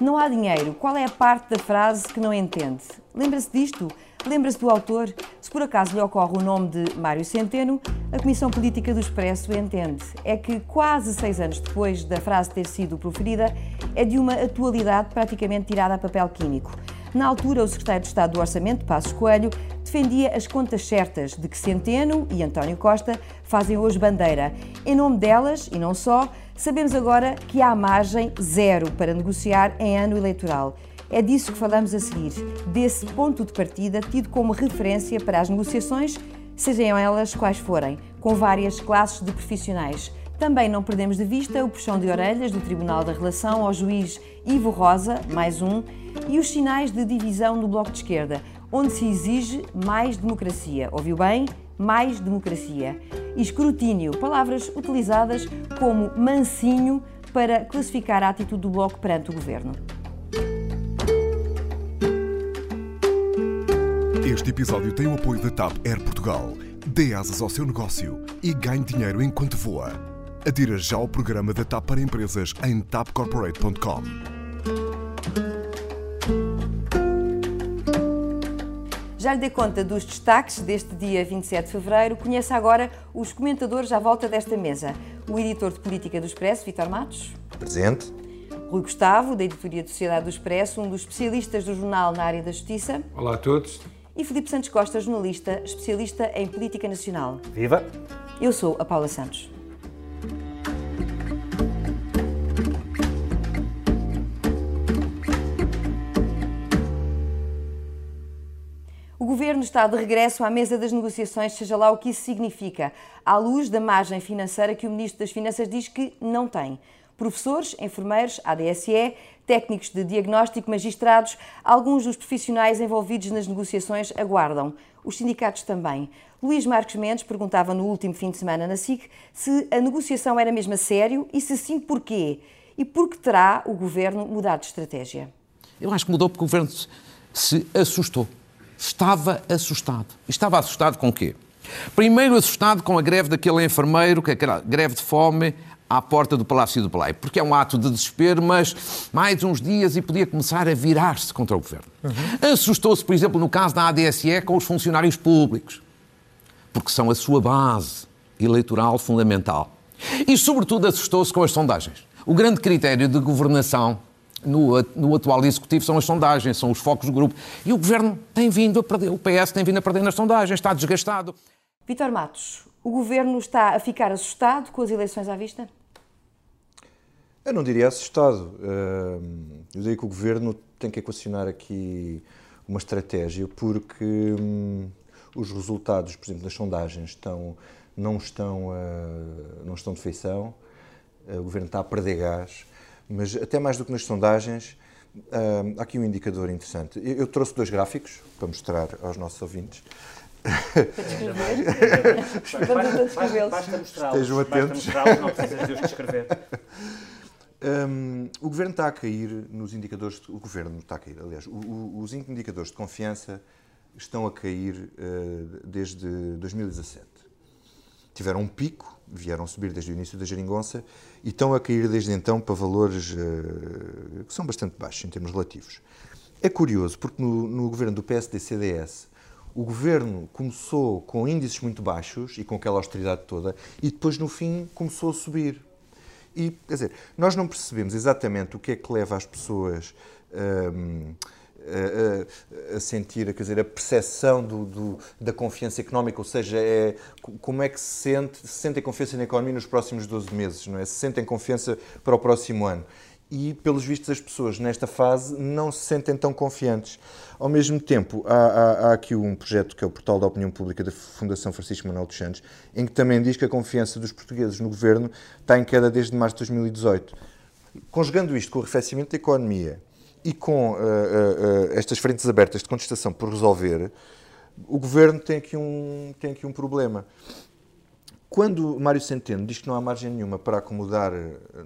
Não 0.00 0.16
há 0.16 0.30
dinheiro. 0.30 0.72
Qual 0.72 0.96
é 0.96 1.04
a 1.04 1.10
parte 1.10 1.50
da 1.50 1.58
frase 1.58 2.08
que 2.08 2.18
não 2.18 2.32
entende? 2.32 2.82
Lembra-se 3.14 3.50
disto? 3.52 3.86
Lembra-se 4.26 4.58
do 4.58 4.70
autor? 4.70 5.14
Se 5.42 5.50
por 5.50 5.60
acaso 5.60 5.94
lhe 5.94 6.00
ocorre 6.00 6.38
o 6.38 6.42
nome 6.42 6.68
de 6.68 6.96
Mário 6.96 7.22
Centeno, 7.22 7.78
a 8.10 8.18
Comissão 8.18 8.50
Política 8.50 8.94
do 8.94 9.00
Expresso 9.00 9.52
entende. 9.52 10.02
É 10.24 10.38
que 10.38 10.58
quase 10.60 11.12
seis 11.12 11.38
anos 11.38 11.60
depois 11.60 12.02
da 12.02 12.16
frase 12.16 12.48
ter 12.48 12.66
sido 12.66 12.96
proferida, 12.96 13.54
é 13.94 14.02
de 14.02 14.18
uma 14.18 14.32
atualidade 14.32 15.08
praticamente 15.12 15.66
tirada 15.66 15.94
a 15.94 15.98
papel 15.98 16.30
químico. 16.30 16.72
Na 17.12 17.26
altura, 17.26 17.64
o 17.64 17.68
secretário 17.68 18.02
de 18.02 18.06
Estado 18.06 18.34
do 18.34 18.40
Orçamento, 18.40 18.84
Passos 18.84 19.12
Coelho, 19.12 19.50
defendia 19.84 20.36
as 20.36 20.46
contas 20.46 20.86
certas 20.86 21.32
de 21.32 21.48
que 21.48 21.58
Centeno 21.58 22.26
e 22.30 22.40
António 22.42 22.76
Costa 22.76 23.18
fazem 23.42 23.76
hoje 23.76 23.98
bandeira. 23.98 24.52
Em 24.86 24.94
nome 24.94 25.18
delas, 25.18 25.68
e 25.72 25.78
não 25.78 25.92
só, 25.92 26.28
sabemos 26.54 26.94
agora 26.94 27.34
que 27.48 27.60
há 27.60 27.74
margem 27.74 28.32
zero 28.40 28.92
para 28.92 29.12
negociar 29.12 29.74
em 29.80 29.98
ano 29.98 30.16
eleitoral. 30.16 30.76
É 31.10 31.20
disso 31.20 31.50
que 31.50 31.58
falamos 31.58 31.92
a 31.92 31.98
seguir, 31.98 32.32
desse 32.68 33.04
ponto 33.06 33.44
de 33.44 33.52
partida 33.52 34.00
tido 34.00 34.28
como 34.28 34.52
referência 34.52 35.18
para 35.18 35.40
as 35.40 35.48
negociações, 35.48 36.16
sejam 36.54 36.96
elas 36.96 37.34
quais 37.34 37.58
forem, 37.58 37.98
com 38.20 38.36
várias 38.36 38.78
classes 38.78 39.20
de 39.20 39.32
profissionais. 39.32 40.12
Também 40.38 40.68
não 40.68 40.82
perdemos 40.82 41.16
de 41.16 41.24
vista 41.24 41.64
o 41.64 41.68
puxão 41.68 41.98
de 41.98 42.08
orelhas 42.08 42.52
do 42.52 42.60
Tribunal 42.60 43.02
da 43.02 43.12
Relação 43.12 43.66
ao 43.66 43.74
juiz 43.74 44.20
Ivo 44.46 44.70
Rosa, 44.70 45.20
mais 45.30 45.60
um, 45.60 45.82
e 46.28 46.38
os 46.38 46.50
sinais 46.50 46.90
de 46.90 47.04
divisão 47.04 47.56
no 47.56 47.68
Bloco 47.68 47.90
de 47.90 47.98
Esquerda, 47.98 48.42
onde 48.70 48.92
se 48.92 49.06
exige 49.06 49.62
mais 49.74 50.16
democracia. 50.16 50.88
Ouviu 50.92 51.16
bem? 51.16 51.46
Mais 51.78 52.20
democracia. 52.20 53.00
E 53.36 53.42
escrutínio, 53.42 54.16
palavras 54.18 54.70
utilizadas 54.74 55.46
como 55.78 56.10
mansinho 56.16 57.02
para 57.32 57.64
classificar 57.64 58.22
a 58.22 58.28
atitude 58.28 58.62
do 58.62 58.70
Bloco 58.70 58.98
perante 58.98 59.30
o 59.30 59.32
governo. 59.32 59.72
Este 64.24 64.50
episódio 64.50 64.92
tem 64.92 65.06
o 65.06 65.14
apoio 65.14 65.42
da 65.42 65.50
TAP 65.50 65.72
Air 65.84 66.00
Portugal. 66.00 66.52
Dê 66.86 67.14
asas 67.14 67.42
ao 67.42 67.48
seu 67.48 67.66
negócio 67.66 68.24
e 68.42 68.54
ganhe 68.54 68.84
dinheiro 68.84 69.22
enquanto 69.22 69.56
voa. 69.56 69.92
Adira 70.46 70.78
já 70.78 70.96
ao 70.96 71.06
programa 71.06 71.52
da 71.52 71.64
TAP 71.64 71.84
para 71.84 72.00
empresas 72.00 72.54
em 72.64 72.80
tapcorporate.com. 72.80 75.09
Já 79.20 79.34
lhe 79.34 79.40
dei 79.40 79.50
conta 79.50 79.84
dos 79.84 80.02
destaques 80.02 80.60
deste 80.60 80.94
dia 80.94 81.22
27 81.22 81.66
de 81.66 81.72
fevereiro. 81.72 82.16
Conheça 82.16 82.56
agora 82.56 82.90
os 83.12 83.34
comentadores 83.34 83.92
à 83.92 83.98
volta 83.98 84.26
desta 84.26 84.56
mesa. 84.56 84.94
O 85.28 85.38
editor 85.38 85.70
de 85.72 85.78
política 85.78 86.18
do 86.18 86.26
Expresso, 86.26 86.64
Vitor 86.64 86.88
Matos. 86.88 87.30
Presente. 87.58 88.10
Rui 88.70 88.80
Gustavo, 88.80 89.36
da 89.36 89.44
editoria 89.44 89.82
de 89.82 89.90
Sociedade 89.90 90.24
do 90.24 90.30
Expresso, 90.30 90.80
um 90.80 90.88
dos 90.88 91.02
especialistas 91.02 91.66
do 91.66 91.74
jornal 91.74 92.14
na 92.14 92.24
área 92.24 92.42
da 92.42 92.50
justiça. 92.50 93.02
Olá 93.14 93.34
a 93.34 93.36
todos. 93.36 93.82
E 94.16 94.24
Filipe 94.24 94.48
Santos 94.48 94.70
Costa, 94.70 94.98
jornalista, 94.98 95.60
especialista 95.66 96.30
em 96.34 96.46
política 96.46 96.88
nacional. 96.88 97.42
Viva! 97.52 97.84
Eu 98.40 98.54
sou 98.54 98.74
a 98.78 98.86
Paula 98.86 99.06
Santos. 99.06 99.49
Governo 109.60 109.64
está 109.64 109.86
de 109.86 109.96
regresso 109.96 110.42
à 110.42 110.50
mesa 110.50 110.78
das 110.78 110.92
negociações, 110.92 111.52
seja 111.52 111.76
lá 111.76 111.90
o 111.90 111.98
que 111.98 112.10
isso 112.10 112.22
significa, 112.22 112.92
à 113.24 113.36
luz 113.36 113.68
da 113.68 113.80
margem 113.80 114.20
financeira 114.20 114.74
que 114.74 114.86
o 114.86 114.90
Ministro 114.90 115.20
das 115.20 115.30
Finanças 115.30 115.68
diz 115.68 115.88
que 115.88 116.14
não 116.20 116.48
tem. 116.48 116.78
Professores, 117.16 117.76
enfermeiros, 117.78 118.40
ADSE, 118.42 119.14
técnicos 119.46 119.90
de 119.90 120.02
diagnóstico, 120.02 120.70
magistrados, 120.70 121.36
alguns 121.62 122.04
dos 122.04 122.16
profissionais 122.16 122.80
envolvidos 122.80 123.30
nas 123.30 123.46
negociações 123.46 124.12
aguardam. 124.16 124.72
Os 125.04 125.18
sindicatos 125.18 125.62
também. 125.62 126.08
Luís 126.42 126.64
Marcos 126.64 126.94
Mendes 126.94 127.24
perguntava 127.24 127.74
no 127.74 127.84
último 127.84 128.14
fim 128.14 128.30
de 128.30 128.38
semana 128.38 128.66
na 128.66 128.76
SIC 128.76 129.10
se 129.34 129.68
a 129.70 129.80
negociação 129.80 130.40
era 130.40 130.50
mesmo 130.50 130.72
a 130.72 130.78
sério 130.78 131.28
e 131.32 131.40
se 131.40 131.56
sim, 131.58 131.78
porquê? 131.78 132.40
E 132.78 132.84
por 132.84 133.08
que 133.10 133.18
terá 133.18 133.62
o 133.66 133.74
governo 133.74 134.24
mudado 134.24 134.60
de 134.60 134.66
estratégia? 134.66 135.30
Eu 135.78 135.92
acho 135.92 136.06
que 136.06 136.10
mudou 136.10 136.30
porque 136.30 136.44
o 136.44 136.46
governo 136.46 136.70
se 137.32 137.66
assustou 137.74 138.26
estava 138.80 139.42
assustado. 139.48 140.06
E 140.26 140.30
estava 140.30 140.58
assustado 140.58 140.96
com 140.96 141.08
o 141.08 141.12
quê? 141.12 141.36
Primeiro 141.94 142.34
assustado 142.34 142.82
com 142.82 142.98
a 142.98 143.02
greve 143.02 143.28
daquele 143.28 143.62
enfermeiro, 143.64 144.22
que 144.22 144.30
é 144.30 144.34
aquela 144.34 144.60
greve 144.60 144.94
de 144.94 145.02
fome 145.02 145.54
à 145.88 146.00
porta 146.00 146.36
do 146.36 146.44
Palácio 146.44 146.82
do 146.82 146.88
Pelé, 146.88 147.12
porque 147.12 147.38
é 147.38 147.42
um 147.42 147.54
ato 147.54 147.76
de 147.76 147.90
desespero, 147.90 148.40
mas 148.40 149.08
mais 149.12 149.44
uns 149.44 149.60
dias 149.60 149.96
e 149.96 150.02
podia 150.02 150.26
começar 150.26 150.66
a 150.68 150.74
virar-se 150.74 151.32
contra 151.34 151.56
o 151.56 151.60
governo. 151.60 151.86
Uhum. 152.02 152.52
Assustou-se, 152.52 153.04
por 153.04 153.14
exemplo, 153.14 153.38
no 153.38 153.48
caso 153.48 153.74
da 153.74 153.88
ADSE 153.88 154.40
com 154.42 154.56
os 154.56 154.64
funcionários 154.64 155.16
públicos, 155.16 155.82
porque 156.72 156.90
são 156.90 157.10
a 157.10 157.14
sua 157.14 157.40
base 157.40 158.06
eleitoral 158.38 158.98
fundamental. 158.98 159.76
E, 160.26 160.38
sobretudo, 160.38 160.86
assustou-se 160.86 161.32
com 161.32 161.42
as 161.42 161.50
sondagens. 161.50 162.06
O 162.24 162.34
grande 162.34 162.60
critério 162.60 163.06
de 163.06 163.18
governação 163.18 163.98
no, 164.44 164.82
no, 164.96 165.14
atual 165.14 165.44
executivo 165.44 165.84
são 165.84 165.98
as 165.98 166.04
sondagens, 166.04 166.56
são 166.56 166.70
os 166.70 166.78
focos 166.78 167.06
do 167.06 167.12
grupo. 167.12 167.34
E 167.64 167.72
o 167.72 167.76
governo 167.76 168.18
tem 168.34 168.48
vindo 168.48 168.80
a 168.80 168.82
perder, 168.82 169.10
o 169.10 169.18
PS 169.18 169.52
tem 169.52 169.64
vindo 169.64 169.78
a 169.78 169.82
perder 169.82 170.02
nas 170.02 170.14
sondagens, 170.14 170.58
está 170.58 170.72
desgastado. 170.72 171.34
Vitor 171.86 172.10
Matos, 172.10 172.64
o 172.82 172.90
governo 172.90 173.38
está 173.38 173.74
a 173.74 173.80
ficar 173.80 174.12
assustado 174.12 174.70
com 174.70 174.82
as 174.82 174.90
eleições 174.90 175.28
à 175.28 175.36
vista? 175.36 175.68
Eu 177.44 177.52
não 177.52 177.62
diria 177.62 177.88
assustado. 177.88 178.54
Eu 178.60 179.22
diria 179.80 179.96
que 179.96 180.04
o 180.04 180.08
governo 180.08 180.54
tem 180.78 180.90
que 180.90 180.98
equacionar 180.98 181.48
aqui 181.48 182.22
uma 182.68 182.78
estratégia, 182.78 183.48
porque 183.48 184.04
hum, 184.04 184.88
os 185.34 185.50
resultados, 185.50 186.16
por 186.16 186.26
exemplo, 186.26 186.44
das 186.44 186.54
sondagens 186.54 187.10
estão, 187.10 187.56
não, 187.96 188.16
estão, 188.16 188.70
não 189.64 189.74
estão 189.74 189.92
de 189.92 190.00
feição. 190.00 190.54
O 191.28 191.42
governo 191.42 191.66
está 191.66 191.80
a 191.80 191.84
perder 191.84 192.16
gás 192.16 192.66
mas 193.10 193.36
até 193.36 193.58
mais 193.58 193.76
do 193.76 193.84
que 193.84 193.90
nas 193.90 194.04
sondagens, 194.04 194.78
uh, 195.16 195.74
há 195.78 195.82
aqui 195.82 195.98
um 195.98 196.04
indicador 196.04 196.48
interessante. 196.48 197.00
Eu, 197.04 197.26
trouxe 197.26 197.54
dois 197.54 197.68
gráficos 197.68 198.20
para 198.38 198.46
mostrar 198.46 198.88
aos 199.02 199.16
nossos 199.16 199.42
ouvintes. 199.42 199.82
Basta 203.50 203.78
mostrá-los. 203.78 204.16
Estejam 204.16 204.40
atentos. 204.40 204.86
Basta 204.86 205.20
não 205.20 205.28
precisas 205.30 205.66
de 205.66 205.72
os 205.74 205.80
descrever. 205.80 206.26
Um, 207.62 208.30
o 208.40 208.48
governo 208.48 208.70
está 208.70 208.86
a 208.86 208.92
cair 208.92 209.28
nos 209.50 209.74
indicadores. 209.74 210.20
De, 210.20 210.30
o 210.30 210.38
governo 210.38 210.78
está 210.78 210.94
a 210.94 210.98
cair, 210.98 211.18
aliás. 211.20 211.46
O, 211.46 211.50
o, 211.50 211.98
os 211.98 212.14
indicadores 212.14 212.70
de 212.70 212.76
confiança 212.76 213.42
estão 213.98 214.26
a 214.26 214.32
cair 214.32 214.90
uh, 214.98 215.60
desde 215.66 216.06
2017 216.36 217.30
tiveram 218.20 218.40
um 218.40 218.46
pico, 218.46 218.99
vieram 219.12 219.46
subir 219.46 219.72
desde 219.72 219.92
o 219.92 219.94
início 219.94 220.18
da 220.18 220.24
geringonça 220.24 220.84
e 221.24 221.30
estão 221.30 221.54
a 221.54 221.60
cair 221.60 221.88
desde 221.88 222.12
então 222.12 222.40
para 222.40 222.54
valores 222.54 223.12
uh, 223.12 224.24
que 224.24 224.32
são 224.32 224.46
bastante 224.46 224.74
baixos 224.78 225.04
em 225.04 225.08
termos 225.08 225.30
relativos. 225.30 225.80
É 226.42 226.48
curioso 226.48 226.98
porque 226.98 227.22
no, 227.22 227.46
no 227.46 227.68
governo 227.68 227.94
do 227.94 228.02
PSD-CDS 228.02 229.08
o 229.54 229.64
governo 229.64 230.28
começou 230.32 231.02
com 231.02 231.26
índices 231.26 231.60
muito 231.60 231.82
baixos 231.82 232.38
e 232.38 232.44
com 232.44 232.54
aquela 232.54 232.76
austeridade 232.76 233.22
toda 233.26 233.54
e 233.82 233.90
depois 233.90 234.16
no 234.16 234.28
fim 234.28 234.68
começou 234.74 235.10
a 235.10 235.14
subir. 235.14 235.60
E, 236.34 236.52
quer 236.68 236.74
dizer, 236.74 236.92
nós 237.18 237.34
não 237.34 237.48
percebemos 237.48 237.92
exatamente 237.92 238.54
o 238.56 238.58
que 238.58 238.72
é 238.72 238.76
que 238.76 238.92
leva 238.92 239.16
as 239.16 239.26
pessoas. 239.26 239.92
Ehm, 240.32 241.14
a, 242.72 242.76
a, 242.76 242.80
sentir, 242.80 243.32
quer 243.34 243.42
dizer, 243.42 243.60
a 243.60 243.64
percepção 243.64 244.42
do, 244.42 244.64
do, 244.64 244.98
da 245.20 245.32
confiança 245.32 245.80
económica, 245.80 246.20
ou 246.20 246.24
seja, 246.24 246.58
é, 246.58 246.96
como 247.40 247.62
é 247.62 247.68
que 247.68 247.80
se 247.80 248.02
sente, 248.02 248.38
se 248.38 248.48
sentem 248.48 248.82
confiança 248.82 249.16
na 249.16 249.24
economia 249.24 249.54
nos 249.54 249.66
próximos 249.66 250.06
12 250.06 250.34
meses, 250.34 250.66
não 250.66 250.78
é? 250.78 250.84
Se 250.84 250.94
sentem 250.94 251.24
confiança 251.24 251.78
para 252.02 252.14
o 252.14 252.18
próximo 252.18 252.66
ano. 252.66 252.84
E, 253.30 253.54
pelos 253.54 253.84
vistos, 253.84 254.10
as 254.10 254.20
pessoas 254.20 254.58
nesta 254.58 254.88
fase 254.88 255.40
não 255.40 255.70
se 255.70 255.86
sentem 255.86 256.16
tão 256.16 256.32
confiantes. 256.32 256.98
Ao 257.38 257.48
mesmo 257.48 257.80
tempo, 257.80 258.24
há, 258.26 258.34
há, 258.34 258.72
há 258.88 258.92
aqui 258.92 259.14
um 259.14 259.36
projeto 259.36 259.76
que 259.76 259.84
é 259.84 259.86
o 259.86 259.90
Portal 259.90 260.18
da 260.18 260.26
Opinião 260.26 260.50
Pública 260.50 260.82
da 260.82 260.90
Fundação 260.90 261.52
Francisco 261.52 261.86
Manuel 261.86 262.06
dos 262.06 262.16
Santos, 262.16 262.42
em 262.74 262.84
que 262.84 262.92
também 262.92 263.22
diz 263.22 263.36
que 263.36 263.44
a 263.44 263.48
confiança 263.48 264.00
dos 264.00 264.10
portugueses 264.10 264.58
no 264.58 264.68
governo 264.68 265.08
está 265.40 265.56
em 265.56 265.64
queda 265.64 265.88
desde 265.88 266.16
março 266.16 266.34
de 266.36 266.40
2018. 266.40 267.14
Conjugando 267.88 268.36
isto 268.36 268.50
com 268.50 268.58
o 268.58 268.62
arrefecimento 268.62 269.12
da 269.12 269.16
economia, 269.16 269.80
e 270.24 270.32
com 270.32 270.72
uh, 270.72 270.76
uh, 270.76 271.72
estas 271.72 271.98
frentes 271.98 272.28
abertas 272.28 272.62
de 272.62 272.68
contestação 272.68 273.12
por 273.12 273.28
resolver, 273.28 273.90
o 274.68 274.78
governo 274.78 275.18
tem 275.18 275.38
aqui 275.38 275.56
um, 275.56 276.14
tem 276.18 276.32
aqui 276.32 276.46
um 276.46 276.52
problema. 276.52 277.06
Quando 278.28 278.78
Mário 278.78 279.00
Centeno 279.00 279.44
diz 279.46 279.58
que 279.58 279.66
não 279.66 279.74
há 279.74 279.80
margem 279.80 280.10
nenhuma 280.10 280.38
para 280.38 280.58
acomodar 280.58 281.12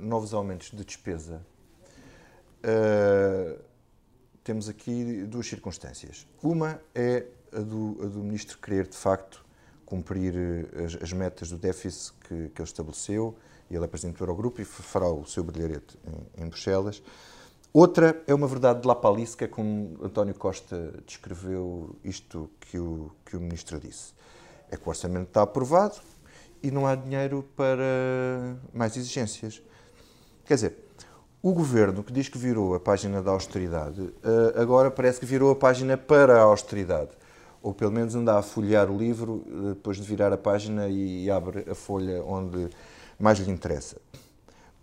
novos 0.00 0.32
aumentos 0.32 0.70
de 0.70 0.84
despesa, 0.84 1.42
uh, 2.64 3.58
temos 4.42 4.68
aqui 4.68 5.24
duas 5.24 5.46
circunstâncias. 5.46 6.26
Uma 6.42 6.80
é 6.94 7.26
a 7.52 7.60
do, 7.60 7.98
a 8.02 8.06
do 8.06 8.18
ministro 8.20 8.58
querer, 8.58 8.86
de 8.86 8.96
facto, 8.96 9.44
cumprir 9.84 10.34
as, 10.84 11.02
as 11.02 11.12
metas 11.12 11.50
do 11.50 11.56
déficit 11.56 12.12
que, 12.20 12.48
que, 12.50 12.60
ele 12.60 12.68
estabeleceu, 12.68 13.36
e 13.70 13.74
ele 13.74 13.84
é 13.84 13.88
presidente 13.88 14.16
do 14.16 14.24
Eurogrupo 14.24 14.60
e 14.60 14.64
fará 14.64 15.08
o 15.08 15.24
seu 15.24 15.42
brilharete 15.42 15.98
em, 16.36 16.44
em 16.44 16.48
Bruxelas. 16.48 17.02
Outra 17.76 18.22
é 18.28 18.32
uma 18.32 18.46
verdade 18.46 18.82
de 18.82 19.44
é 19.44 19.48
como 19.48 19.98
António 20.00 20.32
Costa 20.36 20.94
descreveu 21.04 21.96
isto 22.04 22.48
que 22.60 22.78
o, 22.78 23.10
que 23.26 23.36
o 23.36 23.40
Ministro 23.40 23.80
disse. 23.80 24.12
É 24.70 24.76
que 24.76 24.86
o 24.86 24.88
orçamento 24.90 25.26
está 25.26 25.42
aprovado 25.42 25.96
e 26.62 26.70
não 26.70 26.86
há 26.86 26.94
dinheiro 26.94 27.44
para 27.56 27.82
mais 28.72 28.96
exigências. 28.96 29.60
Quer 30.44 30.54
dizer, 30.54 30.78
o 31.42 31.52
governo 31.52 32.04
que 32.04 32.12
diz 32.12 32.28
que 32.28 32.38
virou 32.38 32.76
a 32.76 32.80
página 32.80 33.20
da 33.20 33.32
austeridade, 33.32 34.08
eh, 34.22 34.62
agora 34.62 34.88
parece 34.88 35.18
que 35.18 35.26
virou 35.26 35.50
a 35.50 35.56
página 35.56 35.96
para 35.98 36.38
a 36.38 36.42
austeridade. 36.42 37.10
Ou 37.60 37.74
pelo 37.74 37.90
menos 37.90 38.14
anda 38.14 38.38
a 38.38 38.42
folhear 38.42 38.88
o 38.88 38.96
livro 38.96 39.44
eh, 39.48 39.68
depois 39.70 39.96
de 39.96 40.04
virar 40.04 40.32
a 40.32 40.38
página 40.38 40.86
e 40.86 41.28
abre 41.28 41.68
a 41.68 41.74
folha 41.74 42.22
onde 42.22 42.70
mais 43.18 43.40
lhe 43.40 43.50
interessa. 43.50 43.96